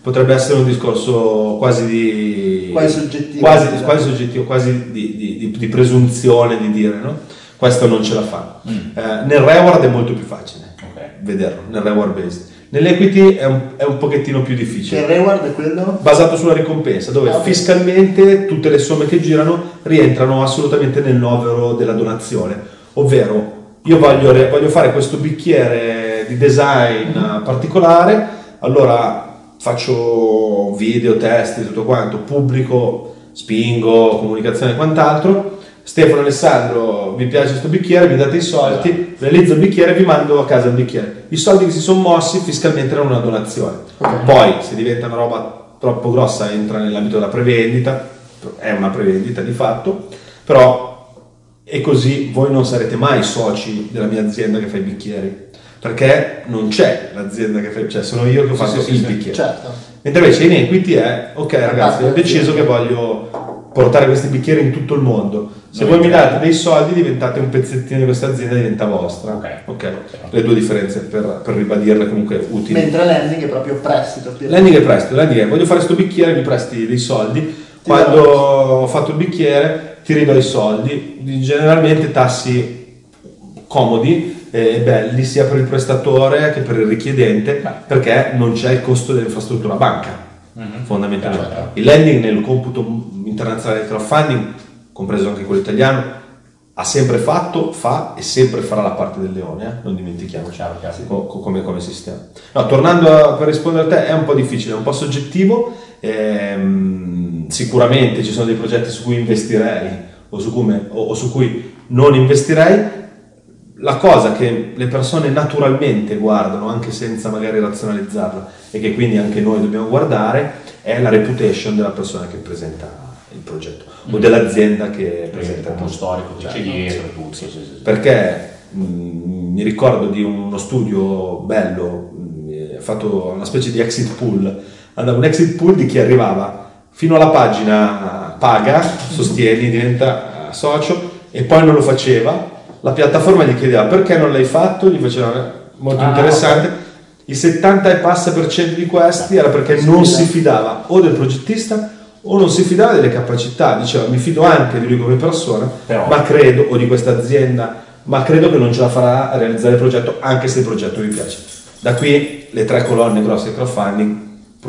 potrebbe 0.00 0.32
essere 0.34 0.60
un 0.60 0.64
discorso 0.64 1.56
quasi 1.58 1.84
di... 1.86 2.70
Quasi 2.72 3.00
soggettivo, 3.00 3.40
Quasi, 3.40 3.64
diciamo. 3.66 3.82
quasi 3.82 4.08
soggettivo, 4.08 4.44
quasi 4.44 4.90
di, 4.92 5.16
di- 5.16 5.36
di- 5.36 5.50
di 5.58 5.66
presunzione 5.66 6.58
di 6.58 6.70
dire, 6.70 6.94
no? 7.02 7.18
Questo 7.56 7.86
non 7.88 8.02
ce 8.04 8.14
la 8.14 8.22
fa. 8.22 8.60
Mm. 8.70 8.76
Eh, 8.94 9.02
nel 9.26 9.40
reward 9.40 9.82
è 9.84 9.88
molto 9.88 10.14
più 10.14 10.24
facile 10.24 10.74
Ok. 10.80 11.02
vederlo, 11.22 11.62
nel 11.70 11.82
reward 11.82 12.14
based. 12.14 12.50
Nell'equity 12.72 13.34
è 13.34 13.44
un, 13.44 13.60
è 13.76 13.84
un 13.84 13.98
pochettino 13.98 14.40
più 14.40 14.54
difficile 14.54 15.02
il 15.02 15.06
reward 15.06 15.44
è 15.44 15.52
quello? 15.52 15.98
basato 16.00 16.36
sulla 16.36 16.54
ricompensa, 16.54 17.10
dove 17.10 17.28
Ah, 17.28 17.42
fiscalmente 17.42 18.46
tutte 18.46 18.70
le 18.70 18.78
somme 18.78 19.04
che 19.04 19.20
girano 19.20 19.62
rientrano 19.82 20.42
assolutamente 20.42 21.00
nel 21.00 21.16
novero 21.16 21.74
della 21.74 21.92
donazione. 21.92 22.58
Ovvero, 22.94 23.60
io 23.84 23.98
voglio, 23.98 24.32
voglio 24.48 24.68
fare 24.68 24.90
questo 24.92 25.18
bicchiere 25.18 26.24
di 26.26 26.38
design 26.38 27.08
eh, 27.08 27.40
particolare, 27.44 28.26
allora 28.60 29.40
faccio 29.60 30.74
video, 30.74 31.18
testi, 31.18 31.66
tutto 31.66 31.84
quanto, 31.84 32.20
pubblico, 32.20 33.14
spingo, 33.32 34.16
comunicazione 34.16 34.72
e 34.72 34.76
quant'altro. 34.76 35.51
Stefano 35.84 36.20
Alessandro, 36.20 37.14
mi 37.16 37.26
piace 37.26 37.50
questo 37.50 37.68
bicchiere, 37.68 38.06
mi 38.06 38.16
date 38.16 38.36
i 38.36 38.40
soldi, 38.40 39.16
realizzo 39.18 39.54
il 39.54 39.58
bicchiere 39.58 39.90
e 39.90 39.98
vi 39.98 40.04
mando 40.04 40.40
a 40.40 40.46
casa 40.46 40.68
il 40.68 40.74
bicchiere. 40.74 41.24
I 41.28 41.36
soldi 41.36 41.64
che 41.66 41.72
si 41.72 41.80
sono 41.80 42.00
mossi 42.00 42.38
fiscalmente 42.38 42.94
erano 42.94 43.10
una 43.10 43.18
donazione. 43.18 43.78
Ok. 43.98 44.24
Poi, 44.24 44.54
se 44.60 44.74
diventa 44.76 45.06
una 45.06 45.16
roba 45.16 45.76
troppo 45.80 46.12
grossa, 46.12 46.52
entra 46.52 46.78
nell'ambito 46.78 47.18
della 47.18 47.30
prevendita, 47.30 48.08
è 48.58 48.70
una 48.70 48.88
prevendita 48.88 49.40
di 49.40 49.52
fatto, 49.52 50.08
però 50.44 50.90
e 51.64 51.80
così 51.80 52.30
voi 52.32 52.50
non 52.52 52.66
sarete 52.66 52.96
mai 52.96 53.22
soci 53.22 53.88
della 53.90 54.06
mia 54.06 54.20
azienda 54.22 54.58
che 54.58 54.66
fa 54.66 54.76
i 54.76 54.80
bicchieri, 54.80 55.48
perché 55.80 56.42
non 56.46 56.68
c'è 56.68 57.10
l'azienda 57.14 57.60
che 57.60 57.70
fa, 57.70 57.88
cioè 57.88 58.02
sono 58.02 58.26
io 58.26 58.44
che 58.44 58.52
ho 58.52 58.54
Sì, 58.54 58.62
fatto 58.62 58.80
sì, 58.80 58.90
il 58.92 58.98
sì, 58.98 59.04
bicchiere. 59.06 59.34
Certo. 59.34 59.72
Mentre 60.02 60.24
invece 60.24 60.44
in 60.44 60.52
equity 60.52 60.92
è, 60.94 61.30
ok 61.34 61.52
ragazzi, 61.54 62.04
ho 62.04 62.12
deciso 62.12 62.50
sì. 62.50 62.56
che 62.56 62.62
voglio 62.62 63.51
portare 63.72 64.06
questi 64.06 64.28
bicchieri 64.28 64.60
in 64.60 64.72
tutto 64.72 64.94
il 64.94 65.00
mondo. 65.00 65.50
Se 65.70 65.84
voi 65.84 65.98
mi 65.98 66.10
date 66.10 66.38
dei 66.38 66.52
soldi 66.52 66.92
diventate 66.92 67.40
un 67.40 67.48
pezzettino 67.48 68.00
di 68.00 68.04
questa 68.04 68.26
azienda 68.26 68.54
diventa 68.54 68.84
vostra. 68.84 69.34
Ok. 69.34 69.48
Ok. 69.64 69.92
Le 70.30 70.42
due 70.42 70.54
differenze 70.54 71.00
per, 71.00 71.40
per 71.42 71.54
ribadirle 71.54 72.08
comunque 72.08 72.46
utili. 72.50 72.74
Mentre 72.78 73.04
lending 73.04 73.42
è 73.42 73.48
proprio 73.48 73.76
prestito. 73.76 74.34
Lending 74.38 74.76
è 74.76 74.82
prestito, 74.82 75.14
lending 75.14 75.40
è 75.40 75.48
voglio 75.48 75.64
fare 75.64 75.82
questo 75.82 75.94
bicchiere, 75.94 76.34
mi 76.34 76.42
presti 76.42 76.86
dei 76.86 76.98
soldi. 76.98 77.64
Quando 77.82 78.22
ho 78.22 78.86
fatto 78.86 79.10
il 79.10 79.16
bicchiere 79.16 79.96
ti 80.04 80.12
ridò 80.12 80.34
i 80.34 80.42
soldi, 80.42 81.20
generalmente 81.40 82.10
tassi 82.10 83.04
comodi 83.66 84.46
e 84.50 84.80
belli 84.84 85.24
sia 85.24 85.46
per 85.46 85.56
il 85.56 85.64
prestatore 85.64 86.52
che 86.52 86.60
per 86.60 86.78
il 86.78 86.86
richiedente 86.86 87.62
perché 87.86 88.32
non 88.34 88.52
c'è 88.52 88.72
il 88.72 88.82
costo 88.82 89.14
dell'infrastruttura 89.14 89.76
banca 89.76 90.31
Mhm. 90.54 90.84
fondamentalmente. 90.84 91.46
Chiaro. 91.48 91.70
Il 91.74 91.84
lending 91.84 92.20
nel 92.22 92.40
computo 92.42 92.84
internazionale 93.24 93.80
del 93.80 93.88
crowdfunding, 93.88 94.46
compreso 94.92 95.28
anche 95.28 95.44
quello 95.44 95.60
italiano, 95.60 96.20
ha 96.74 96.84
sempre 96.84 97.18
fatto, 97.18 97.70
fa 97.72 98.14
e 98.16 98.22
sempre 98.22 98.60
farà 98.62 98.80
la 98.82 98.92
parte 98.92 99.20
del 99.20 99.32
leone, 99.32 99.64
eh? 99.64 99.72
non 99.82 99.94
dimentichiamoci 99.94 100.54
Chiaro, 100.56 100.78
chiaro. 100.80 100.94
co- 101.06 101.26
co- 101.26 101.38
come, 101.40 101.62
come 101.62 101.80
sistema. 101.80 102.18
No, 102.52 102.66
tornando 102.66 103.08
a, 103.08 103.32
per 103.34 103.46
rispondere 103.46 103.84
a 103.86 103.88
te, 103.88 104.06
è 104.06 104.12
un 104.12 104.24
po' 104.24 104.34
difficile, 104.34 104.72
è 104.74 104.76
un 104.76 104.82
po' 104.82 104.92
soggettivo. 104.92 105.76
ehm, 106.00 107.48
sicuramente 107.48 108.24
ci 108.24 108.32
sono 108.32 108.46
dei 108.46 108.54
progetti 108.54 108.90
su 108.90 109.02
cui 109.04 109.18
investirei 109.18 109.88
o 110.30 110.38
su, 110.38 110.52
come- 110.52 110.86
o- 110.90 111.04
o 111.08 111.14
su 111.14 111.30
cui 111.30 111.74
non 111.88 112.14
investirei. 112.14 113.00
La 113.82 113.96
cosa 113.96 114.32
che 114.32 114.72
le 114.74 114.86
persone 114.86 115.28
naturalmente 115.28 116.16
guardano, 116.16 116.68
anche 116.68 116.92
senza 116.92 117.30
magari 117.30 117.58
razionalizzarla, 117.60 118.50
e 118.70 118.80
che 118.80 118.94
quindi 118.94 119.18
anche 119.18 119.40
noi 119.40 119.60
dobbiamo 119.60 119.88
guardare, 119.88 120.60
è 120.82 121.00
la 121.00 121.08
reputation 121.08 121.76
della 121.76 121.90
persona 121.90 122.26
che 122.28 122.36
presenta 122.36 123.10
il 123.32 123.40
progetto 123.40 123.84
o 124.10 124.18
dell'azienda 124.18 124.90
che 124.90 125.28
presenta 125.32 125.70
il 125.70 125.74
progetto. 125.74 125.96
storico 125.96 126.36
che 126.38 126.46
c'è 126.46 126.62
dietro 126.62 127.06
e 127.06 127.14
tutto. 127.14 127.34
Sì, 127.34 127.44
sì, 127.46 127.58
sì. 127.64 127.80
Perché 127.82 128.50
mh, 128.70 128.82
mi 128.82 129.62
ricordo 129.62 130.06
di 130.06 130.22
uno 130.22 130.58
studio 130.58 131.38
bello, 131.38 132.10
mh, 132.12 132.80
fatto 132.80 133.32
una 133.34 133.44
specie 133.44 133.70
di 133.72 133.80
exit 133.80 134.14
pool, 134.14 134.62
andava 134.94 135.18
un 135.18 135.24
exit 135.24 135.56
pool 135.56 135.74
di 135.74 135.86
chi 135.86 135.98
arrivava 135.98 136.70
fino 136.90 137.16
alla 137.16 137.28
pagina 137.28 138.36
paga, 138.38 138.82
sostieni, 139.10 139.70
diventa 139.70 140.50
eh, 140.50 140.52
socio 140.52 141.10
e 141.30 141.42
poi 141.44 141.64
non 141.64 141.74
lo 141.74 141.82
faceva, 141.82 142.61
la 142.82 142.90
piattaforma 142.92 143.44
gli 143.44 143.56
chiedeva 143.56 143.84
perché 143.84 144.16
non 144.18 144.30
l'hai 144.32 144.44
fatto, 144.44 144.88
gli 144.88 145.00
faceva 145.00 145.32
"Eh, 145.34 145.50
molto 145.78 146.02
Ah, 146.02 146.08
interessante. 146.08 146.70
Il 147.26 147.36
70 147.36 147.90
e 147.90 147.96
passa 147.96 148.32
per 148.32 148.46
cento 148.48 148.74
di 148.74 148.86
questi 148.86 149.36
era 149.36 149.48
perché 149.48 149.80
non 149.82 150.04
si 150.04 150.24
fidava 150.24 150.84
o 150.88 151.00
del 151.00 151.12
progettista 151.12 151.90
o 152.20 152.38
non 152.38 152.50
si 152.50 152.62
fidava 152.62 152.92
delle 152.92 153.10
capacità, 153.10 153.76
diceva 153.78 154.06
mi 154.08 154.18
fido 154.18 154.42
anche 154.44 154.78
di 154.80 154.86
lui 154.88 154.98
come 154.98 155.14
persona, 155.16 155.68
Però- 155.86 156.06
ma 156.08 156.22
credo, 156.22 156.66
o 156.68 156.76
di 156.76 156.86
questa 156.86 157.10
azienda, 157.16 157.82
ma 158.04 158.22
credo 158.22 158.50
che 158.50 158.58
non 158.58 158.72
ce 158.72 158.80
la 158.80 158.88
farà 158.88 159.30
a 159.32 159.38
realizzare 159.38 159.74
il 159.74 159.80
progetto 159.80 160.16
anche 160.20 160.48
se 160.48 160.60
il 160.60 160.64
progetto 160.64 161.00
mi 161.00 161.08
piace. 161.08 161.38
Da 161.80 161.94
qui 161.94 162.46
le 162.50 162.64
tre 162.64 162.84
colonne 162.84 163.22
grosse 163.22 163.46
del 163.46 163.54
crowdfunding, 163.54 164.16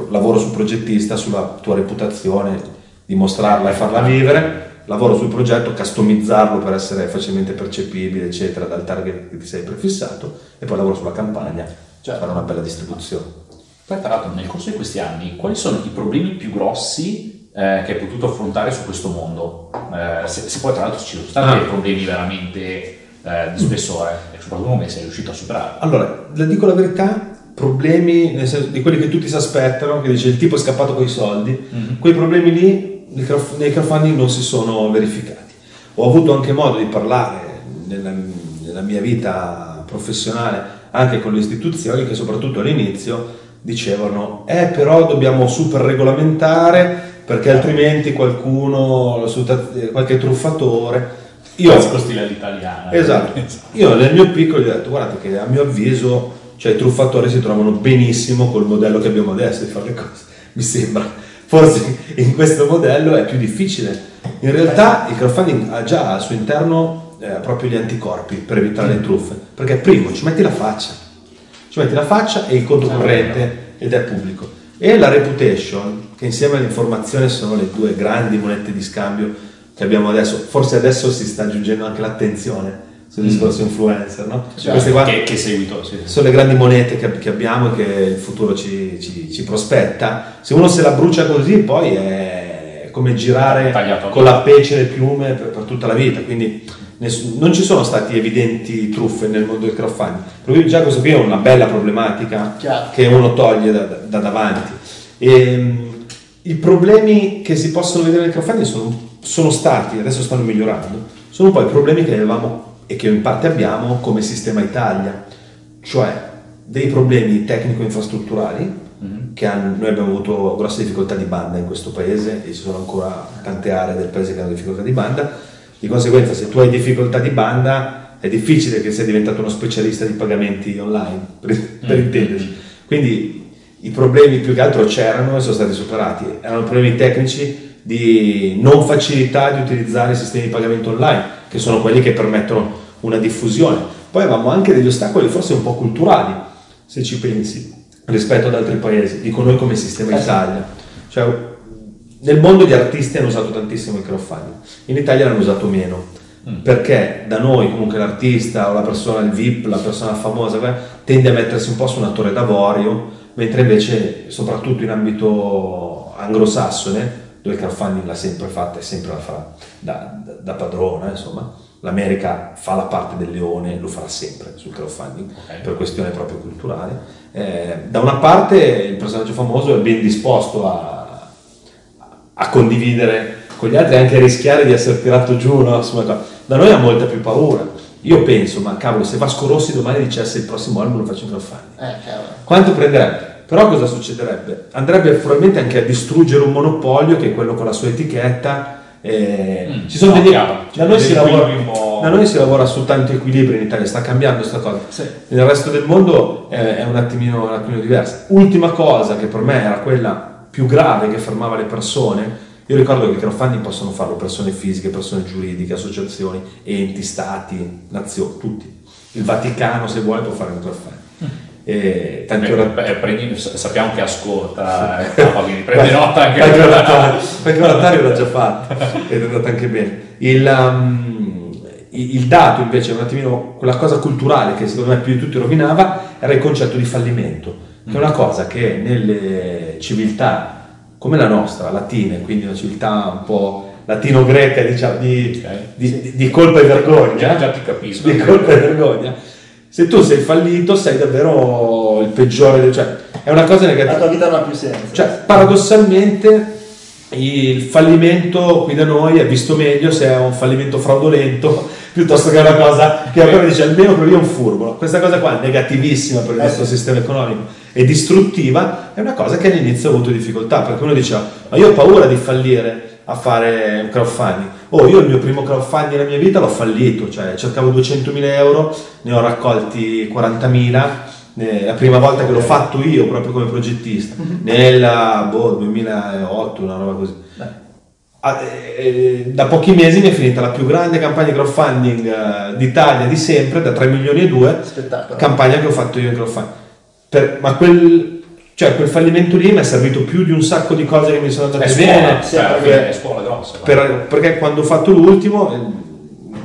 lavoro 0.09 0.39
sul 0.39 0.51
progettista, 0.51 1.15
sulla 1.15 1.57
tua 1.61 1.75
reputazione, 1.75 2.59
dimostrarla 3.05 3.69
e 3.69 3.73
farla 3.73 4.01
vivere, 4.01 4.71
lavoro 4.85 5.17
sul 5.17 5.27
progetto, 5.29 5.71
customizzarlo 5.73 6.59
per 6.63 6.73
essere 6.73 7.07
facilmente 7.07 7.53
percepibile, 7.53 8.25
eccetera, 8.25 8.65
dal 8.65 8.83
target 8.83 9.29
che 9.29 9.37
ti 9.37 9.45
sei 9.45 9.63
prefissato, 9.63 10.39
e 10.59 10.65
poi 10.65 10.77
lavoro 10.77 10.95
sulla 10.95 11.11
campagna, 11.11 11.65
Certo. 12.01 12.19
fare 12.19 12.31
una 12.31 12.41
bella 12.41 12.61
distribuzione. 12.61 13.23
Poi 13.85 13.99
tra 13.99 14.09
l'altro 14.09 14.31
nel 14.33 14.47
corso 14.47 14.69
di 14.69 14.75
questi 14.75 14.99
anni 14.99 15.35
quali 15.35 15.55
sono 15.55 15.77
i 15.83 15.89
problemi 15.89 16.31
più 16.31 16.51
grossi 16.51 17.49
eh, 17.55 17.83
che 17.85 17.93
hai 17.93 17.99
potuto 17.99 18.27
affrontare 18.27 18.71
su 18.71 18.83
questo 18.85 19.09
mondo? 19.09 19.69
Eh, 19.93 20.27
se, 20.27 20.47
se 20.49 20.59
poi 20.59 20.71
tra 20.73 20.83
l'altro 20.83 20.99
ci 21.03 21.15
sono 21.17 21.27
stati 21.27 21.51
Ah. 21.55 21.59
dei 21.59 21.67
problemi 21.67 22.03
veramente 22.05 22.59
eh, 23.25 23.51
di 23.55 23.59
spessore 23.59 24.11
e 24.35 24.41
soprattutto 24.41 24.69
come 24.69 24.89
sei 24.89 25.03
riuscito 25.03 25.31
a 25.31 25.33
superare. 25.33 25.75
Allora, 25.79 26.27
le 26.33 26.47
dico 26.47 26.65
la 26.65 26.73
verità, 26.73 27.31
problemi 27.53 28.31
nel 28.33 28.47
senso, 28.47 28.67
di 28.69 28.81
quelli 28.81 28.97
che 28.97 29.09
tutti 29.09 29.27
si 29.27 29.35
aspettano, 29.35 30.01
che 30.01 30.09
dice 30.09 30.29
il 30.29 30.37
tipo 30.37 30.55
è 30.55 30.59
scappato 30.59 30.93
con 30.95 31.03
i 31.03 31.09
soldi, 31.09 31.67
Mhm. 31.69 31.99
quei 31.99 32.13
problemi 32.13 32.51
lì 32.51 32.92
nei 33.13 33.71
crowdfunding 33.71 34.17
non 34.17 34.29
si 34.29 34.41
sono 34.41 34.89
verificati. 34.91 35.53
Ho 35.95 36.09
avuto 36.09 36.33
anche 36.33 36.51
modo 36.51 36.77
di 36.77 36.85
parlare 36.85 37.61
nella, 37.85 38.13
nella 38.63 38.81
mia 38.81 39.01
vita 39.01 39.83
professionale 39.85 40.81
anche 40.91 41.19
con 41.21 41.33
le 41.33 41.39
istituzioni 41.39 42.07
che 42.07 42.15
soprattutto 42.15 42.59
all'inizio 42.59 43.41
dicevano 43.61 44.43
eh 44.47 44.65
però 44.65 45.07
dobbiamo 45.07 45.47
super 45.47 45.81
regolamentare 45.81 47.11
perché 47.25 47.51
altrimenti 47.51 48.13
qualcuno, 48.13 49.25
qualche 49.91 50.17
truffatore... 50.17 51.21
Io, 51.57 51.71
Classico 51.71 51.99
stile 51.99 52.21
all'italiana. 52.21 52.91
Esatto. 52.91 53.39
Io 53.73 53.95
nel 53.95 54.13
mio 54.13 54.31
piccolo 54.31 54.61
gli 54.61 54.67
ho 54.67 54.73
detto, 54.73 54.89
guardate 54.89 55.19
che 55.21 55.37
a 55.37 55.45
mio 55.45 55.61
avviso, 55.61 56.33
cioè 56.57 56.73
i 56.73 56.77
truffatori 56.77 57.29
si 57.29 57.39
trovano 57.39 57.71
benissimo 57.71 58.51
col 58.51 58.65
modello 58.65 58.99
che 58.99 59.07
abbiamo 59.07 59.31
adesso 59.31 59.63
di 59.63 59.69
fare 59.69 59.85
le 59.85 59.93
cose, 59.93 60.23
mi 60.53 60.63
sembra. 60.63 61.21
Forse 61.45 61.97
in 62.15 62.35
questo 62.35 62.65
modello 62.65 63.15
è 63.15 63.25
più 63.25 63.37
difficile. 63.37 64.11
In 64.39 64.51
realtà 64.51 65.07
il 65.09 65.17
crowdfunding 65.17 65.71
ha 65.71 65.83
già 65.83 66.13
al 66.13 66.21
suo 66.21 66.35
interno 66.35 67.17
eh, 67.19 67.39
proprio 67.41 67.69
gli 67.69 67.75
anticorpi 67.75 68.35
per 68.35 68.57
evitare 68.57 68.93
le 68.93 69.01
truffe, 69.01 69.35
perché 69.53 69.75
primo 69.75 70.11
ci 70.13 70.23
metti 70.25 70.41
la 70.41 70.51
faccia, 70.51 70.91
ci 71.69 71.79
metti 71.79 71.93
la 71.93 72.05
faccia 72.05 72.47
e 72.47 72.55
il 72.57 72.65
conto 72.65 72.87
corrente 72.87 73.75
ed 73.77 73.93
è 73.93 74.01
pubblico. 74.01 74.61
E 74.77 74.97
la 74.97 75.09
reputation, 75.09 76.09
che 76.17 76.25
insieme 76.25 76.57
all'informazione 76.57 77.29
sono 77.29 77.55
le 77.55 77.69
due 77.73 77.95
grandi 77.95 78.37
monete 78.37 78.73
di 78.73 78.81
scambio 78.81 79.33
che 79.75 79.83
abbiamo 79.83 80.09
adesso, 80.09 80.37
forse 80.37 80.75
adesso 80.75 81.11
si 81.11 81.25
sta 81.25 81.43
aggiungendo 81.43 81.85
anche 81.85 82.01
l'attenzione 82.01 82.91
sul 83.13 83.23
discorso 83.23 83.61
influencer, 83.61 84.25
no? 84.25 84.45
Cioè, 84.55 84.71
Queste 84.71 84.91
qua 84.91 85.03
che, 85.03 85.21
che 85.21 85.37
seguito? 85.37 85.83
Sì. 85.83 85.97
sono 86.05 86.25
le 86.25 86.31
grandi 86.31 86.55
monete 86.55 86.97
che, 86.97 87.11
che 87.19 87.29
abbiamo 87.29 87.71
e 87.71 87.75
che 87.75 87.91
il 87.91 88.15
futuro 88.17 88.55
ci, 88.55 88.97
ci- 88.99 89.31
ci 89.31 89.43
prospetta. 89.43 90.37
Se 90.41 90.55
uno 90.55 90.67
se 90.67 90.81
la 90.81 90.91
brucia 90.91 91.27
così, 91.27 91.57
poi 91.57 91.93
è 91.93 92.89
come 92.91 93.13
girare 93.13 93.71
Tagliato. 93.71 94.09
con 94.09 94.23
la 94.23 94.37
pece 94.37 94.73
e 94.75 94.77
le 94.77 94.83
piume 94.85 95.33
per, 95.33 95.49
per 95.49 95.63
tutta 95.63 95.85
la 95.85 95.93
vita. 95.93 96.21
Quindi 96.21 96.67
ness- 96.97 97.35
non 97.37 97.53
ci 97.53 97.61
sono 97.61 97.83
stati 97.83 98.17
evidenti 98.17 98.89
truffe 98.89 99.27
nel 99.27 99.43
mondo 99.45 99.67
del 99.67 99.75
crowdfunding. 99.75 100.23
Per 100.45 100.53
cui 100.55 100.67
già 100.67 100.81
questo 100.81 101.01
qui 101.01 101.11
è 101.11 101.15
una 101.15 101.37
bella 101.37 101.65
problematica 101.67 102.55
Chiaro. 102.57 102.89
che 102.93 103.05
uno 103.05 103.33
toglie 103.35 103.71
da, 103.71 103.79
da 104.07 104.17
davanti. 104.19 104.71
E, 105.19 105.75
I 106.41 106.55
problemi 106.55 107.41
che 107.43 107.55
si 107.55 107.69
possono 107.69 108.05
vedere 108.05 108.23
nel 108.23 108.31
crowdfunding 108.31 108.65
sono, 108.65 109.09
sono 109.21 109.51
stati, 109.51 109.99
adesso 109.99 110.21
stanno 110.23 110.41
migliorando, 110.43 111.05
sono 111.29 111.51
poi 111.51 111.65
i 111.65 111.69
problemi 111.69 112.03
che 112.03 112.13
avevamo 112.15 112.71
e 112.85 112.95
che 112.95 113.07
in 113.07 113.21
parte 113.21 113.47
abbiamo 113.47 113.99
come 113.99 114.21
sistema 114.21 114.61
Italia, 114.61 115.25
cioè 115.81 116.31
dei 116.65 116.87
problemi 116.87 117.43
tecnico-infrastrutturali, 117.45 118.81
che 119.33 119.45
hanno- 119.45 119.75
noi 119.77 119.89
abbiamo 119.89 120.09
avuto 120.09 120.55
grosse 120.55 120.83
difficoltà 120.83 121.15
di 121.15 121.25
banda 121.25 121.57
in 121.57 121.65
questo 121.65 121.91
paese 121.91 122.43
e 122.43 122.53
ci 122.53 122.61
sono 122.61 122.77
ancora 122.77 123.27
tante 123.41 123.71
aree 123.71 123.95
del 123.95 124.07
paese 124.07 124.33
che 124.33 124.41
hanno 124.41 124.53
difficoltà 124.53 124.81
di 124.81 124.91
banda, 124.91 125.39
di 125.79 125.87
conseguenza 125.87 126.33
se 126.33 126.49
tu 126.49 126.59
hai 126.59 126.69
difficoltà 126.69 127.19
di 127.19 127.29
banda 127.29 128.17
è 128.19 128.29
difficile 128.29 128.81
che 128.81 128.91
sei 128.91 129.05
diventato 129.05 129.39
uno 129.41 129.49
specialista 129.49 130.05
di 130.05 130.13
pagamenti 130.13 130.77
online, 130.77 131.19
per, 131.41 131.59
per 131.85 131.99
intenderci. 131.99 132.55
Quindi 132.85 133.51
i 133.81 133.89
problemi 133.89 134.37
più 134.37 134.53
che 134.53 134.61
altro 134.61 134.85
c'erano 134.85 135.35
e 135.35 135.41
sono 135.41 135.53
stati 135.53 135.73
superati, 135.73 136.25
erano 136.39 136.63
problemi 136.63 136.95
tecnici 136.95 137.71
di 137.81 138.59
non 138.61 138.85
facilità 138.85 139.51
di 139.51 139.61
utilizzare 139.61 140.13
i 140.13 140.15
sistemi 140.15 140.45
di 140.45 140.51
pagamento 140.51 140.91
online, 140.91 141.32
che 141.53 141.59
sono 141.59 141.81
quelli 141.81 142.01
che 142.01 142.13
permettono 142.13 142.71
una 143.01 143.17
diffusione. 143.17 143.77
Poi 144.09 144.23
avevamo 144.23 144.49
anche 144.49 144.73
degli 144.73 144.87
ostacoli 144.87 145.27
forse 145.27 145.53
un 145.53 145.61
po' 145.61 145.75
culturali, 145.75 146.33
se 146.83 147.03
ci 147.03 147.19
pensi, 147.19 147.71
rispetto 148.05 148.47
ad 148.47 148.55
altri 148.55 148.77
paesi, 148.77 149.21
dico 149.21 149.43
noi 149.43 149.55
come 149.55 149.75
sistema 149.75 150.17
Eh. 150.17 150.19
Italia. 150.19 150.67
Cioè, 151.09 151.31
nel 152.21 152.39
mondo 152.39 152.65
gli 152.65 152.73
artisti 152.73 153.19
hanno 153.19 153.27
usato 153.27 153.51
tantissimo 153.51 153.99
il 153.99 154.03
crowdfunding, 154.03 154.55
in 154.85 154.97
Italia 154.97 155.25
l'hanno 155.25 155.37
usato 155.37 155.67
meno. 155.67 156.21
Perché 156.63 157.25
da 157.27 157.37
noi 157.37 157.69
comunque 157.69 157.99
l'artista 157.99 158.71
o 158.71 158.73
la 158.73 158.81
persona, 158.81 159.19
il 159.19 159.29
VIP, 159.29 159.67
la 159.67 159.77
persona 159.77 160.15
famosa 160.15 160.57
tende 161.03 161.29
a 161.29 161.33
mettersi 161.33 161.69
un 161.69 161.75
po' 161.75 161.85
su 161.85 161.99
una 161.99 162.09
torre 162.09 162.33
d'avorio, 162.33 163.11
mentre 163.35 163.61
invece 163.61 164.25
soprattutto 164.29 164.81
in 164.83 164.89
ambito 164.89 166.15
anglosassone, 166.17 167.21
dove 167.43 167.55
il 167.55 167.61
crowdfunding 167.61 168.05
l'ha 168.07 168.15
sempre 168.15 168.47
fatta 168.47 168.79
e 168.79 168.81
sempre 168.81 169.11
la 169.11 169.17
farà 169.19 169.53
da, 169.79 170.17
da- 170.25 170.31
da 170.41 170.53
padrona, 170.53 171.09
insomma, 171.09 171.53
l'America 171.81 172.53
fa 172.55 172.75
la 172.75 172.83
parte 172.83 173.17
del 173.17 173.31
leone, 173.31 173.77
lo 173.77 173.87
farà 173.89 174.07
sempre 174.07 174.53
sul 174.55 174.71
crowdfunding 174.71 175.29
Ok. 175.29 175.61
per 175.61 175.75
questione 175.75 176.09
proprio 176.09 176.37
culturale. 176.37 176.97
Eh, 177.33 177.79
da 177.89 177.99
una 177.99 178.15
parte 178.15 178.55
il 178.57 178.95
personaggio 178.95 179.33
famoso 179.33 179.75
è 179.75 179.79
ben 179.79 179.99
disposto 179.99 180.65
a, 180.67 181.29
a 182.33 182.49
condividere 182.49 183.41
con 183.57 183.69
gli 183.69 183.75
altri 183.75 183.97
anche 183.97 184.15
a 184.15 184.19
rischiare 184.19 184.65
di 184.65 184.71
essere 184.71 185.01
tirato 185.01 185.35
giù, 185.37 185.59
no? 185.61 185.81
Da 186.45 186.55
noi 186.57 186.71
ha 186.71 186.77
molta 186.77 187.05
più 187.05 187.19
paura. 187.21 187.65
Io 188.01 188.23
penso, 188.23 188.59
ma 188.61 188.75
cavolo, 188.77 189.03
se 189.05 189.17
Vasco 189.17 189.47
Rossi 189.47 189.73
domani 189.73 190.03
dicesse 190.03 190.39
il 190.39 190.43
prossimo 190.45 190.81
album 190.81 190.99
lo 190.99 191.05
faccio 191.05 191.23
in 191.23 191.29
crowdfunding, 191.29 191.79
Eh, 191.79 191.95
quanto 192.43 192.71
prenderebbe? 192.73 193.22
Però 193.45 193.67
cosa 193.69 193.85
succederebbe? 193.85 194.65
Andrebbe 194.71 195.11
probabilmente 195.13 195.59
anche 195.59 195.79
a 195.79 195.85
distrugere 195.85 196.43
un 196.43 196.51
monopolio 196.51 197.17
che 197.17 197.27
è 197.27 197.33
quello 197.35 197.53
con 197.55 197.65
la 197.65 197.73
sua 197.73 197.89
etichetta. 197.89 198.79
eh, 199.05 199.67
Mm, 199.69 199.87
ci 199.89 199.97
sono 199.97 200.13
no, 200.13 200.21
degli- 200.21 200.29
chiaro. 200.29 200.59
da, 200.73 200.85
noi 200.85 200.99
si 200.99 201.13
lavora, 201.13 201.47
da 202.01 202.07
noi 202.09 202.25
si 202.25 202.37
lavora 202.37 202.65
su 202.65 202.85
tanti 202.85 203.11
equilibri 203.13 203.57
in 203.57 203.63
Italia, 203.63 203.85
sta 203.85 204.01
cambiando 204.01 204.39
questa 204.39 204.59
cosa. 204.59 204.79
Sì. 204.87 205.03
Nel 205.29 205.45
resto 205.45 205.69
del 205.71 205.83
mondo 205.85 206.49
è, 206.49 206.77
è 206.77 206.85
un, 206.85 206.95
attimino, 206.95 207.43
un 207.47 207.53
attimino 207.53 207.81
diversa. 207.81 208.25
Ultima 208.29 208.69
cosa 208.71 209.17
che 209.17 209.25
per 209.25 209.41
me 209.41 209.61
era 209.61 209.79
quella 209.79 210.45
più 210.49 210.67
grave 210.67 211.09
che 211.09 211.17
fermava 211.17 211.57
le 211.57 211.63
persone, 211.65 212.37
io 212.65 212.75
ricordo 212.77 213.05
che 213.07 213.11
il 213.11 213.17
crowdfunding 213.17 213.61
possono 213.61 213.91
farlo 213.91 214.15
persone 214.15 214.51
fisiche, 214.51 214.87
persone 214.87 215.25
giuridiche, 215.25 215.73
associazioni, 215.73 216.41
enti, 216.63 217.01
stati, 217.03 217.81
nazioni, 217.89 218.37
tutti. 218.39 218.81
Il 219.13 219.23
Vaticano 219.25 219.85
se 219.87 219.99
vuole 219.99 220.21
può 220.21 220.31
fare 220.31 220.51
un 220.51 220.59
crowdfunding. 220.61 221.01
E 221.65 222.25
tanti 222.27 222.47
Eh, 222.47 222.53
ora- 222.53 222.63
beh, 222.65 222.95
prendi- 222.95 223.37
sappiamo 223.37 223.93
che 223.95 224.01
ascolta, 224.01 224.99
eh, 224.99 225.09
Papa, 225.23 225.41
quindi 225.43 225.61
prendi 225.61 225.91
nota 225.91 226.23
anche 226.27 226.39
Qualche 226.39 226.59
oratorio- 226.61 227.19
qualche 227.41 227.61
oratorio 227.63 228.01
l'ha 228.01 228.13
già 228.13 228.25
fatto 228.25 228.73
ed 229.07 229.21
è 229.21 229.25
andato 229.25 229.47
anche 229.47 229.67
bene. 229.67 230.01
Il, 230.17 230.45
um, 230.45 231.51
il 231.91 232.25
dato 232.25 232.61
invece, 232.63 232.91
un 232.91 232.99
attimino, 233.01 233.55
quella 233.57 233.77
cosa 233.77 233.97
culturale 233.99 234.55
che 234.55 234.67
secondo 234.67 234.89
me 234.91 234.97
più 234.97 235.13
di 235.13 235.19
tutti 235.19 235.37
rovinava 235.37 236.01
era 236.19 236.33
il 236.33 236.39
concetto 236.39 236.75
di 236.75 236.83
fallimento, 236.83 237.55
che 237.89 237.93
è 237.95 237.97
una 237.97 238.11
cosa 238.11 238.45
che 238.47 238.81
nelle 238.83 239.77
civiltà 239.79 240.59
come 240.97 241.15
la 241.17 241.27
nostra, 241.27 241.69
latine, 241.71 242.21
quindi 242.21 242.45
una 242.45 242.55
civiltà 242.55 243.09
un 243.19 243.23
po' 243.25 243.71
latino-greca 243.85 244.61
diciamo, 244.63 244.97
di, 244.99 245.41
Ok. 245.45 245.51
di- 245.75 246.01
di- 246.01 246.15
di 246.15 246.29
colpa 246.29 246.59
e 246.59 246.63
vergogna. 246.63 247.15
Già, 247.15 247.37
già 247.37 247.49
ti 247.51 247.61
capisco. 247.63 248.09
Di 248.09 248.17
colpa 248.17 248.51
e 248.51 248.57
vergogna. 248.57 249.13
Se 249.75 249.87
tu 249.87 250.03
sei 250.03 250.19
fallito, 250.19 250.75
sei 250.75 250.99
davvero 250.99 251.99
il 252.03 252.09
peggiore, 252.09 252.71
cioè 252.71 252.95
è 253.23 253.31
una 253.31 253.45
cosa 253.45 253.61
La 253.61 253.71
negativa. 253.71 253.97
tua 253.97 254.07
vita 254.07 254.29
non 254.29 254.35
ha 254.35 254.43
più 254.43 254.53
senso. 254.55 254.77
Cioè, 254.91 255.23
paradossalmente 255.25 256.59
il 257.09 257.59
fallimento 257.63 258.65
qui 258.65 258.75
da 258.75 258.83
noi 258.83 259.17
è 259.17 259.25
visto 259.25 259.55
meglio 259.55 259.89
se 259.89 260.05
è 260.05 260.15
un 260.15 260.31
fallimento 260.31 260.77
fraudolento 260.77 261.69
piuttosto 261.91 262.29
che 262.29 262.37
una 262.37 262.53
cosa 262.53 263.05
che 263.11 263.23
ancora 263.23 263.45
dice 263.45 263.63
almeno 263.63 263.95
quello 263.95 264.11
lì 264.11 264.15
è 264.15 264.19
un 264.19 264.25
furbo. 264.25 264.75
Questa 264.75 264.99
cosa 264.99 265.17
qua 265.17 265.39
è 265.39 265.43
negativissima 265.43 266.19
per 266.19 266.35
il 266.35 266.41
Eh 266.41 266.43
nostro 266.43 266.65
sistema 266.65 266.99
economico 266.99 267.41
e 267.73 267.83
distruttiva, 267.83 268.91
è 268.93 268.99
una 268.99 269.13
cosa 269.13 269.37
che 269.37 269.51
all'inizio 269.51 269.89
ho 269.89 269.93
avuto 269.95 270.11
difficoltà 270.11 270.61
perché 270.61 270.83
uno 270.83 270.93
diceva 270.93 271.27
ma 271.49 271.57
io 271.57 271.69
ho 271.69 271.73
paura 271.73 272.05
di 272.05 272.15
fallire 272.15 272.99
a 273.05 273.15
fare 273.15 273.81
un 273.85 273.89
crowdfunding. 273.89 274.49
Oh, 274.75 274.87
io 274.87 274.99
il 274.99 275.07
mio 275.07 275.19
primo 275.19 275.43
crowdfunding 275.43 275.91
nella 275.91 276.09
mia 276.09 276.17
vita 276.17 276.39
l'ho 276.39 276.47
fallito, 276.47 277.07
cioè 277.07 277.35
cercavo 277.35 277.69
200.000 277.69 278.23
euro, 278.23 278.75
ne 279.03 279.13
ho 279.13 279.21
raccolti 279.21 280.11
40.000 280.11 280.89
eh, 281.37 281.65
la 281.65 281.73
prima 281.73 281.99
volta 281.99 282.25
che 282.25 282.31
l'ho 282.31 282.39
fatto 282.39 282.81
io 282.81 283.07
proprio 283.07 283.31
come 283.31 283.45
progettista. 283.45 284.15
Nel 284.41 285.27
boh, 285.29 285.51
2008 285.51 286.61
una 286.63 286.77
roba 286.77 286.93
così. 286.93 287.21
Ah, 288.25 288.39
eh, 288.77 289.31
da 289.33 289.45
pochi 289.47 289.73
mesi 289.73 289.99
mi 289.99 290.07
è 290.07 290.11
finita 290.11 290.39
la 290.39 290.49
più 290.49 290.65
grande 290.65 290.97
campagna 290.97 291.27
di 291.27 291.33
crowdfunding 291.33 292.05
eh, 292.07 292.57
d'Italia 292.57 293.05
di 293.05 293.17
sempre 293.17 293.61
da 293.61 293.73
3 293.73 293.87
milioni 293.87 294.21
e 294.21 294.27
2 294.27 294.59
Spettacolo. 294.63 295.19
campagna 295.19 295.59
che 295.59 295.67
ho 295.67 295.71
fatto 295.71 295.99
io 295.99 296.07
in 296.07 296.15
crowdfunding. 296.15 296.53
Per- 297.09 297.37
ma 297.41 297.53
quel, 297.55 298.12
cioè, 298.55 298.75
quel 298.75 298.87
fallimento 298.87 299.35
lì 299.37 299.51
mi 299.51 299.57
è 299.59 299.63
servito 299.63 300.01
più 300.03 300.23
di 300.23 300.31
un 300.31 300.41
sacco 300.41 300.73
di 300.75 300.85
cose 300.85 301.13
che 301.13 301.19
mi 301.19 301.31
sono 301.31 301.45
andate 301.51 301.73
bene 301.73 301.93
scuola, 301.93 302.21
sì, 302.21 302.35
perché- 302.35 302.89
è 302.89 302.93
scuola 302.93 303.21
grossa. 303.21 303.57
per- 303.63 304.05
perché 304.07 304.37
quando 304.37 304.61
ho 304.61 304.63
fatto 304.63 304.91
l'ultimo, 304.91 305.51
eh, 305.53 305.57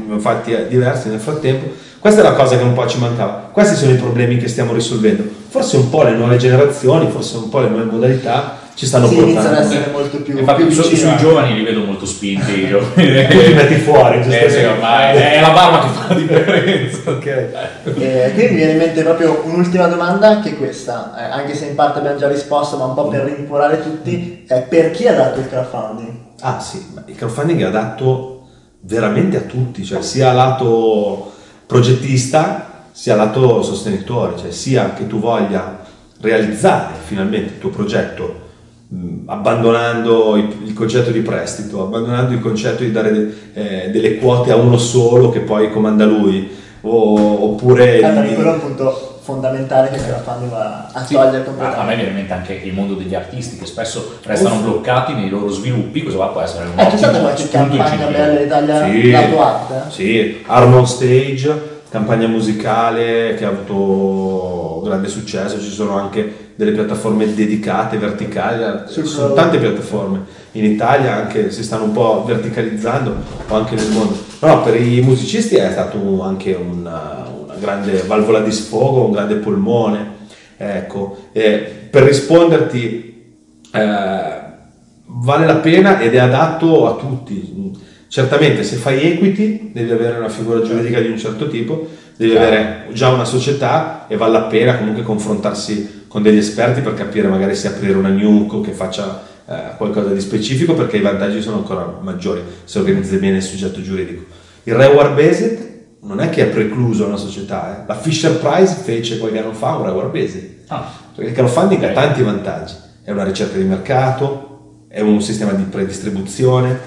ne 0.08 0.14
ho 0.14 0.18
fatti 0.18 0.52
eh, 0.52 0.66
diversi 0.68 1.08
nel 1.08 1.20
frattempo, 1.20 1.70
questa 1.98 2.20
è 2.20 2.22
la 2.24 2.32
cosa 2.32 2.56
che 2.56 2.62
un 2.62 2.72
po' 2.72 2.86
ci 2.86 2.98
mancava. 2.98 3.50
Questi 3.52 3.74
sono 3.76 3.90
i 3.92 3.96
problemi 3.96 4.36
che 4.38 4.48
stiamo 4.48 4.72
risolvendo. 4.72 5.24
Forse 5.48 5.76
un 5.76 5.90
po' 5.90 6.02
le 6.04 6.12
nuove 6.12 6.36
generazioni, 6.36 7.08
forse 7.10 7.36
un 7.36 7.48
po' 7.48 7.60
le 7.60 7.68
nuove 7.68 7.84
modalità 7.84 8.56
ci 8.78 8.86
stanno 8.86 9.08
Sì, 9.08 9.14
iniziano 9.18 9.38
ad 9.40 9.54
portando. 9.54 9.74
essere 9.74 9.90
molto 9.90 10.16
più, 10.18 10.38
Infatti 10.38 10.62
più 10.62 10.70
su- 10.72 10.82
vicini. 10.82 11.00
sui 11.00 11.16
giovani 11.16 11.54
li 11.54 11.64
vedo 11.64 11.82
molto 11.82 12.06
spinti. 12.06 12.60
i 12.62 12.68
giovani. 12.68 13.26
Tu 13.26 13.42
ti 13.42 13.52
metti 13.52 13.74
fuori, 13.74 14.18
Eh 14.20 14.22
sì, 14.22 14.28
giustamente. 14.30 14.66
ormai 14.66 15.16
è 15.16 15.40
la 15.40 15.50
barba 15.50 15.80
che 15.80 15.88
fa 15.88 16.06
la 16.06 16.14
differenza. 16.14 17.10
Ok. 17.10 17.26
Eh, 17.26 18.30
qui 18.34 18.42
mi 18.50 18.54
viene 18.54 18.70
in 18.70 18.76
mente 18.78 19.02
proprio 19.02 19.42
un'ultima 19.46 19.88
domanda 19.88 20.38
che 20.38 20.50
è 20.50 20.56
questa, 20.56 21.12
eh, 21.18 21.24
anche 21.40 21.54
se 21.56 21.64
in 21.66 21.74
parte 21.74 21.98
abbiamo 21.98 22.18
già 22.18 22.28
risposto, 22.28 22.76
ma 22.76 22.84
un 22.84 22.94
po' 22.94 23.08
per 23.08 23.24
rincuorare 23.24 23.82
tutti, 23.82 24.44
è 24.46 24.60
per 24.60 24.92
chi 24.92 25.08
ha 25.08 25.12
dato 25.14 25.40
il 25.40 25.48
crowdfunding? 25.48 26.12
Ah 26.42 26.60
sì, 26.60 26.90
ma 26.94 27.02
il 27.04 27.16
crowdfunding 27.16 27.60
è 27.62 27.64
adatto 27.64 28.46
veramente 28.82 29.36
a 29.38 29.40
tutti, 29.40 29.84
cioè 29.84 30.02
sia 30.02 30.30
lato 30.32 31.32
progettista 31.66 32.66
sia 32.92 33.16
lato 33.16 33.60
sostenitore, 33.62 34.36
cioè 34.38 34.50
sia 34.52 34.92
che 34.92 35.06
tu 35.08 35.18
voglia 35.18 35.78
realizzare 36.20 36.94
finalmente 37.04 37.54
il 37.54 37.58
tuo 37.58 37.70
progetto 37.70 38.46
abbandonando 39.26 40.36
il, 40.36 40.72
concetto 40.72 41.10
di 41.10 41.20
prestito, 41.20 41.82
abbandonando 41.82 42.32
il 42.32 42.40
concetto 42.40 42.82
di 42.82 42.90
dare 42.90 43.32
eh, 43.52 43.90
delle 43.90 44.16
quote 44.16 44.50
a 44.50 44.56
uno 44.56 44.78
solo 44.78 45.28
che 45.30 45.40
poi 45.40 45.70
comanda 45.70 46.04
lui, 46.06 46.48
o- 46.82 47.44
oppure... 47.44 47.98
Perché 47.98 48.28
di- 48.28 48.34
quello 48.34 48.50
è 48.50 48.54
un 48.54 48.60
punto 48.60 49.16
fondamentale 49.20 49.90
che 49.90 49.98
crowdfunding 49.98 50.50
va 50.50 50.86
a 50.90 51.04
Sì, 51.04 51.12
togliere 51.12 51.36
a, 51.36 51.40
a 51.40 51.44
completamente. 51.44 51.84
me 51.84 51.94
viene 51.96 52.08
in 52.10 52.16
mente 52.16 52.32
anche 52.32 52.52
il 52.64 52.72
mondo 52.72 52.94
degli 52.94 53.14
artisti 53.14 53.58
che 53.58 53.66
spesso 53.66 54.20
restano 54.24 54.60
bloccati 54.62 55.12
nei 55.12 55.28
loro 55.28 55.48
sviluppi, 55.50 56.02
cosa 56.02 56.16
va 56.16 56.26
può 56.28 56.40
essere 56.40 56.64
un 56.64 56.78
Eh, 56.78 56.86
c'è 56.86 56.96
stata 56.96 57.06
ottimo 57.08 57.22
qualche 57.24 57.42
spunto 57.42 57.76
campagna 57.76 58.06
bella 58.06 58.40
d'Italia 58.40 58.84
Sì, 58.86 59.10
lato 59.10 59.42
arte? 59.42 59.90
sì, 59.90 60.42
Arnold 60.46 60.86
Stage, 60.86 61.62
campagna 61.90 62.26
musicale 62.26 63.34
che 63.34 63.44
ha 63.44 63.48
avuto 63.48 64.80
grande 64.82 65.08
successo, 65.08 65.60
ci 65.60 65.68
sono 65.70 65.98
anche 65.98 66.47
delle 66.58 66.72
piattaforme 66.72 67.32
dedicate, 67.32 67.98
verticali, 67.98 68.90
ci 68.90 69.04
sono 69.04 69.32
tante 69.32 69.58
piattaforme 69.58 70.24
in 70.52 70.64
Italia 70.64 71.14
anche 71.14 71.52
si 71.52 71.62
stanno 71.62 71.84
un 71.84 71.92
po' 71.92 72.24
verticalizzando 72.26 73.14
o 73.46 73.54
anche 73.54 73.76
nel 73.76 73.90
mondo. 73.90 74.16
Però 74.40 74.64
per 74.64 74.74
i 74.74 75.00
musicisti 75.00 75.54
è 75.54 75.70
stato 75.70 76.20
anche 76.20 76.54
una, 76.54 77.28
una 77.44 77.54
grande 77.60 78.02
valvola 78.08 78.40
di 78.40 78.50
sfogo, 78.50 79.04
un 79.04 79.12
grande 79.12 79.36
polmone. 79.36 80.16
Ecco, 80.56 81.28
E 81.30 81.58
per 81.88 82.02
risponderti 82.02 83.36
eh, 83.72 84.40
vale 85.04 85.46
la 85.46 85.56
pena 85.56 86.00
ed 86.00 86.12
è 86.12 86.18
adatto 86.18 86.88
a 86.88 86.96
tutti. 86.96 87.86
Certamente 88.08 88.64
se 88.64 88.74
fai 88.74 89.12
equity 89.12 89.70
devi 89.72 89.92
avere 89.92 90.18
una 90.18 90.28
figura 90.28 90.60
giuridica 90.62 90.98
di 90.98 91.08
un 91.08 91.18
certo 91.18 91.46
tipo, 91.46 91.86
devi 92.16 92.36
avere 92.36 92.86
già 92.92 93.10
una 93.10 93.24
società 93.24 94.06
e 94.08 94.16
vale 94.16 94.32
la 94.32 94.42
pena 94.44 94.76
comunque 94.76 95.04
confrontarsi 95.04 95.97
con 96.08 96.22
degli 96.22 96.38
esperti 96.38 96.80
per 96.80 96.94
capire 96.94 97.28
magari 97.28 97.54
se 97.54 97.68
aprire 97.68 97.94
una 97.96 98.08
NUC 98.08 98.62
che 98.64 98.72
faccia 98.72 99.22
eh, 99.46 99.76
qualcosa 99.76 100.10
di 100.10 100.20
specifico 100.20 100.74
perché 100.74 100.96
i 100.96 101.02
vantaggi 101.02 101.40
sono 101.40 101.56
ancora 101.58 101.98
maggiori 102.00 102.42
se 102.64 102.78
organizzi 102.78 103.16
bene 103.18 103.36
il 103.36 103.42
soggetto 103.42 103.80
giuridico. 103.82 104.24
Il 104.64 104.74
reward 104.74 105.14
based 105.14 105.66
non 106.00 106.20
è 106.20 106.30
che 106.30 106.42
è 106.42 106.46
precluso 106.46 107.04
a 107.04 107.08
una 107.08 107.16
società, 107.16 107.82
eh. 107.82 107.86
la 107.86 107.94
Fisher 107.94 108.38
Price 108.38 108.74
fece 108.74 109.18
qualche 109.18 109.38
anno 109.38 109.52
fa 109.52 109.76
un 109.76 109.84
reward 109.84 110.10
based. 110.10 110.56
Ah, 110.68 110.90
Perché 111.14 111.30
il 111.30 111.36
crowdfunding 111.36 111.82
Ok. 111.82 111.88
ha 111.88 111.92
tanti 111.92 112.22
vantaggi, 112.22 112.74
è 113.02 113.10
una 113.10 113.24
ricerca 113.24 113.56
di 113.56 113.64
mercato, 113.64 114.84
è 114.88 115.00
un 115.00 115.20
sistema 115.20 115.52
di 115.52 115.64
predistribuzione 115.64 116.78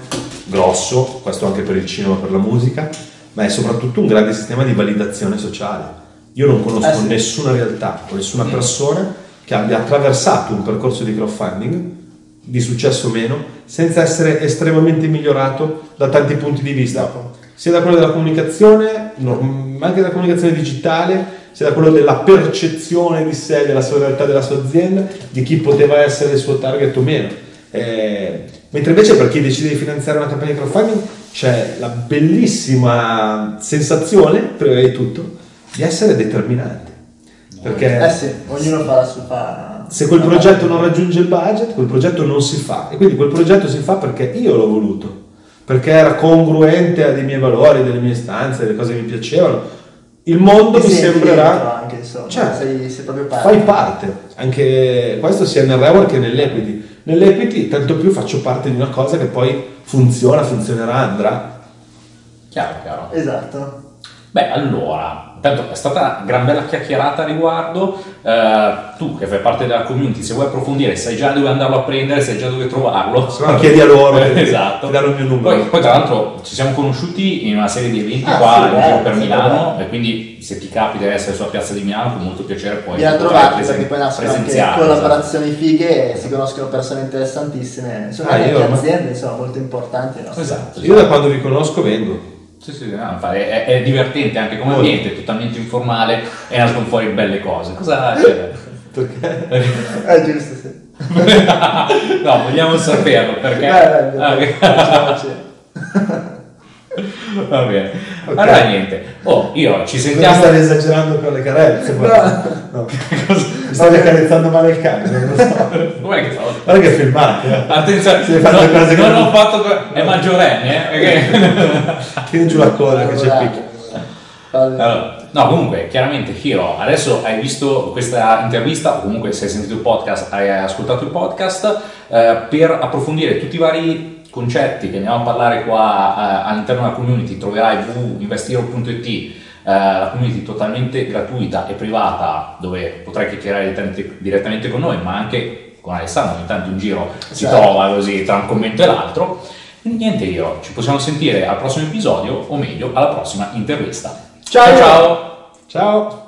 grosso, 0.44 1.20
questo 1.22 1.46
anche 1.46 1.62
per 1.62 1.76
il 1.76 1.86
cinema, 1.86 2.14
per 2.16 2.30
la 2.30 2.38
musica, 2.38 2.88
ma 3.34 3.44
è 3.44 3.48
soprattutto 3.48 4.00
un 4.00 4.06
grande 4.06 4.32
sistema 4.32 4.64
di 4.64 4.72
validazione 4.72 5.38
sociale. 5.38 6.00
Io 6.34 6.46
non 6.46 6.62
conosco 6.64 6.88
Eh 6.88 6.94
sì. 6.94 7.06
nessuna 7.06 7.52
realtà 7.52 8.06
o 8.10 8.14
nessuna 8.14 8.44
Mm. 8.44 8.50
persona 8.50 9.14
che 9.44 9.54
abbia 9.54 9.78
attraversato 9.78 10.52
un 10.54 10.62
percorso 10.62 11.04
di 11.04 11.14
crowdfunding, 11.14 11.90
di 12.44 12.60
successo 12.60 13.08
o 13.08 13.10
meno, 13.10 13.36
senza 13.64 14.02
essere 14.02 14.40
estremamente 14.40 15.06
migliorato 15.06 15.88
da 15.96 16.08
tanti 16.08 16.34
punti 16.34 16.62
di 16.62 16.72
vista, 16.72 17.10
sia 17.54 17.70
da 17.72 17.82
quello 17.82 17.96
della 17.96 18.10
comunicazione, 18.12 19.12
ma 19.18 19.86
anche 19.86 20.00
dalla 20.00 20.12
comunicazione 20.12 20.54
digitale, 20.54 21.40
sia 21.52 21.66
da 21.68 21.72
quello 21.74 21.90
della 21.90 22.14
percezione 22.16 23.24
di 23.24 23.34
sé, 23.34 23.66
della 23.66 23.82
sua 23.82 23.98
realtà, 23.98 24.24
della 24.24 24.40
sua 24.40 24.56
azienda, 24.56 25.06
di 25.30 25.42
chi 25.42 25.56
poteva 25.56 25.98
essere 26.02 26.32
il 26.32 26.38
suo 26.38 26.58
target 26.58 26.96
o 26.96 27.00
meno. 27.02 27.28
Eh, 27.70 28.44
mentre 28.70 28.90
invece 28.92 29.16
per 29.16 29.28
chi 29.28 29.40
decide 29.40 29.68
di 29.70 29.74
finanziare 29.74 30.18
una 30.18 30.28
campagna 30.28 30.52
di 30.52 30.56
crowdfunding 30.58 31.00
c'è 31.32 31.76
la 31.78 31.88
bellissima 31.88 33.58
sensazione, 33.60 34.40
prima 34.56 34.80
di 34.80 34.92
tutto, 34.92 35.36
di 35.74 35.82
essere 35.82 36.16
determinante. 36.16 36.90
Perché 37.62 38.04
Eh 38.04 38.10
sì, 38.10 38.32
ognuno 38.48 38.82
fa 38.84 38.96
la 38.96 39.04
sua... 39.04 39.22
fa- 39.22 39.86
se 39.88 40.08
quel 40.08 40.20
progetto 40.20 40.66
non 40.66 40.80
raggiunge 40.80 41.20
il 41.20 41.26
budget, 41.26 41.74
quel 41.74 41.86
progetto 41.86 42.24
non 42.24 42.40
si 42.42 42.56
fa. 42.56 42.88
E 42.90 42.96
quindi 42.96 43.14
quel 43.14 43.28
progetto 43.28 43.68
si 43.68 43.78
fa 43.78 43.94
perché 43.96 44.24
io 44.24 44.56
l'ho 44.56 44.66
voluto, 44.66 45.24
perché 45.64 45.90
era 45.90 46.14
congruente 46.14 47.04
a 47.04 47.12
dei 47.12 47.24
miei 47.24 47.38
valori, 47.38 47.84
delle 47.84 48.00
mie 48.00 48.12
istanze, 48.12 48.64
delle 48.64 48.76
cose 48.76 48.94
che 48.94 49.00
mi 49.02 49.06
piacevano. 49.08 49.60
Il 50.24 50.38
mondo 50.38 50.80
Ti 50.80 50.86
mi 50.86 50.92
sembrerà... 50.92 51.82
anche, 51.82 51.96
insomma, 51.96 52.28
Cioè, 52.28 52.54
sei, 52.56 52.88
sei 52.90 53.04
proprio 53.04 53.26
parte. 53.26 53.48
Fai 53.48 53.60
parte, 53.62 54.16
anche 54.36 55.18
questo 55.20 55.44
sia 55.44 55.64
nel 55.64 55.78
reward 55.78 56.08
che 56.08 56.18
nell'equity. 56.18 56.90
Nell'equity 57.04 57.68
tanto 57.68 57.96
più 57.96 58.10
faccio 58.12 58.40
parte 58.40 58.70
di 58.70 58.76
una 58.76 58.88
cosa 58.88 59.18
che 59.18 59.24
poi 59.26 59.62
funziona, 59.82 60.42
funzionerà, 60.42 60.94
andrà. 60.94 61.60
chiaro, 62.48 62.74
chiaro. 62.82 63.08
Esatto. 63.12 63.82
Beh, 64.30 64.50
allora, 64.50 65.31
intanto 65.44 65.72
è 65.72 65.74
stata 65.74 65.98
una 66.00 66.22
gran 66.24 66.44
bella 66.44 66.64
chiacchierata 66.66 67.22
a 67.22 67.26
riguardo. 67.26 68.00
Eh, 68.22 68.72
tu 68.96 69.18
che 69.18 69.26
fai 69.26 69.40
parte 69.40 69.66
della 69.66 69.82
community, 69.82 70.22
se 70.22 70.34
vuoi 70.34 70.46
approfondire, 70.46 70.94
sai 70.94 71.16
già 71.16 71.30
dove 71.32 71.48
andarlo 71.48 71.78
a 71.78 71.80
prendere, 71.80 72.20
sai 72.20 72.38
già 72.38 72.48
dove 72.48 72.68
trovarlo. 72.68 73.28
Se 73.28 73.44
no 73.44 73.56
chiedi 73.56 73.80
a 73.80 73.84
loro, 73.84 74.18
Eh, 74.22 74.40
esatto. 74.40 74.86
ti 74.86 74.92
danno 74.92 75.06
il 75.08 75.14
mio 75.16 75.24
numero. 75.24 75.56
Poi, 75.56 75.64
poi, 75.66 75.80
tra 75.80 75.90
l'altro 75.98 76.40
ci 76.44 76.54
siamo 76.54 76.70
conosciuti 76.72 77.48
in 77.48 77.56
una 77.56 77.66
serie 77.66 77.90
di 77.90 77.98
eventi 78.00 78.30
Ah, 78.30 78.36
qua 78.36 78.52
sì, 78.52 78.58
in 78.60 78.68
giro 78.68 78.80
bello, 78.80 79.02
per 79.02 79.12
sì, 79.14 79.18
Milano 79.18 79.70
bello. 79.72 79.78
e 79.80 79.88
quindi 79.88 80.38
se 80.40 80.58
ti 80.58 80.68
capita 80.68 81.04
di 81.04 81.10
essere 81.12 81.34
sulla 81.34 81.48
piazza 81.48 81.72
di 81.72 81.80
Milano 81.82 82.12
con 82.14 82.22
molto 82.24 82.44
piacere 82.44 82.76
puoi 82.76 82.96
Vieni 82.96 83.12
a 83.12 83.16
trovarti 83.16 83.54
presen- 83.56 83.74
perché 83.74 83.88
poi 83.88 83.98
nascono 83.98 84.26
anche 84.28 84.40
presenziare, 84.40 84.80
collaborazioni 84.80 85.50
fighe 85.50 86.12
e 86.12 86.16
si 86.16 86.28
conoscono 86.30 86.66
persone 86.68 87.00
interessantissime, 87.00 88.08
sono 88.12 88.28
Ah, 88.28 88.34
anche 88.34 88.48
io 88.50 88.72
aziende 88.72 89.10
insomma, 89.10 89.36
molto 89.36 89.58
importanti. 89.58 90.20
esatto. 90.20 90.40
Esatto, 90.40 90.80
Io 90.80 90.94
da 90.94 91.06
quando 91.06 91.28
vi 91.28 91.40
conosco 91.40 91.82
vengo. 91.82 92.30
Sì, 92.62 92.72
sì, 92.72 92.94
no, 92.94 93.18
è, 93.32 93.64
è 93.64 93.82
divertente 93.82 94.38
anche 94.38 94.56
come 94.56 94.74
ambiente, 94.74 95.10
è 95.10 95.16
totalmente 95.16 95.58
informale 95.58 96.22
e 96.48 96.58
nascono 96.58 96.86
fuori 96.86 97.08
belle 97.08 97.40
cose. 97.40 97.74
Cosa 97.74 98.14
c'è? 98.14 98.50
Perché? 98.92 99.48
È 100.04 100.22
giusto, 100.24 100.54
sì. 100.54 100.80
no, 102.22 102.42
vogliamo 102.44 102.76
saperlo 102.76 103.40
perché. 103.40 103.66
Dai, 103.66 104.12
dai, 104.12 104.20
Ah, 104.20 104.34
dai, 104.36 104.42
ok. 104.44 104.54
facciamoci. 104.58 105.26
Va 107.48 107.62
bene. 107.62 107.90
Ok. 108.26 108.38
Allora 108.38 108.64
niente. 108.64 109.04
Oh, 109.22 109.50
io 109.54 109.84
ci 109.86 109.96
Non 109.96 110.04
sentiamo. 110.04 110.34
stavi 110.36 110.58
esagerando 110.58 111.18
con 111.18 111.32
le 111.32 111.42
carezze? 111.42 111.92
No. 112.72 112.86
Mi 113.28 113.74
stavi 113.74 113.96
accarezzando 113.96 114.48
male 114.50 114.70
il 114.72 114.80
cane, 114.82 115.10
non 115.10 115.28
lo 115.30 115.36
so. 115.36 115.68
Che? 115.70 115.94
Guarda 116.00 116.80
che 116.82 116.88
è 116.88 116.90
filmato, 116.98 117.46
eh. 117.46 117.64
Attenzione, 117.68 118.24
Si 118.24 118.34
è 118.34 118.38
fatto 118.40 118.66
no, 118.66 118.72
non 118.78 118.86
come- 118.96 119.12
ho 119.14 119.30
fatto. 119.30 119.60
que- 119.62 119.80
È 119.94 120.02
maggiorenne, 120.02 120.76
eh? 120.92 120.98
perché- 120.98 121.94
Tieni 122.30 122.46
giù 122.48 122.58
la 122.58 122.70
coda 122.70 123.06
che 123.06 123.14
c'è 123.14 123.38
picchia. 123.38 123.70
Allora, 124.54 125.16
no, 125.30 125.46
comunque, 125.48 125.88
chiaramente, 125.88 126.34
Hiro, 126.38 126.78
adesso 126.78 127.22
hai 127.24 127.40
visto 127.40 127.90
questa 127.92 128.40
intervista, 128.42 128.98
o 128.98 129.00
comunque 129.00 129.32
se 129.32 129.44
hai 129.44 129.50
sentito 129.50 129.72
il 129.72 129.80
podcast, 129.80 130.30
hai 130.30 130.50
ascoltato 130.50 131.04
il 131.04 131.10
podcast, 131.10 131.80
eh, 132.08 132.36
per 132.50 132.70
approfondire 132.82 133.38
tutti 133.40 133.56
i 133.56 133.58
vari 133.58 134.11
concetti 134.32 134.90
che 134.90 134.96
andiamo 134.96 135.18
a 135.18 135.20
parlare 135.20 135.64
qua 135.64 136.14
eh, 136.16 136.50
all'interno 136.50 136.82
della 136.82 136.94
community, 136.94 137.36
troverai 137.36 137.84
www.investiro.it, 137.84 139.06
eh, 139.06 139.32
la 139.64 140.08
community 140.10 140.42
totalmente 140.42 141.06
gratuita 141.06 141.68
e 141.68 141.74
privata, 141.74 142.56
dove 142.58 143.02
potrai 143.04 143.28
chiacchierare 143.28 143.74
direttamente, 144.18 144.70
con 144.70 144.80
noi, 144.80 144.96
ma 145.02 145.18
anche 145.18 145.76
con 145.82 145.94
Alessandro, 145.94 146.38
ogni 146.38 146.46
tanto 146.46 146.70
in 146.70 146.78
giro 146.78 147.12
si 147.30 147.44
Certo. 147.44 147.56
trova 147.58 147.88
così 147.94 148.24
tra 148.24 148.36
un 148.36 148.46
commento 148.46 148.82
e 148.82 148.86
l'altro. 148.86 149.46
Niente, 149.82 150.24
Hiro, 150.24 150.60
ci 150.62 150.72
possiamo 150.72 150.98
sentire 150.98 151.46
al 151.46 151.58
prossimo 151.58 151.86
episodio, 151.86 152.46
o 152.48 152.56
meglio, 152.56 152.90
alla 152.94 153.08
prossima 153.08 153.50
intervista. 153.52 154.16
Ciao. 154.48 154.76
ciao. 154.76 155.50
Ciao! 155.66 156.21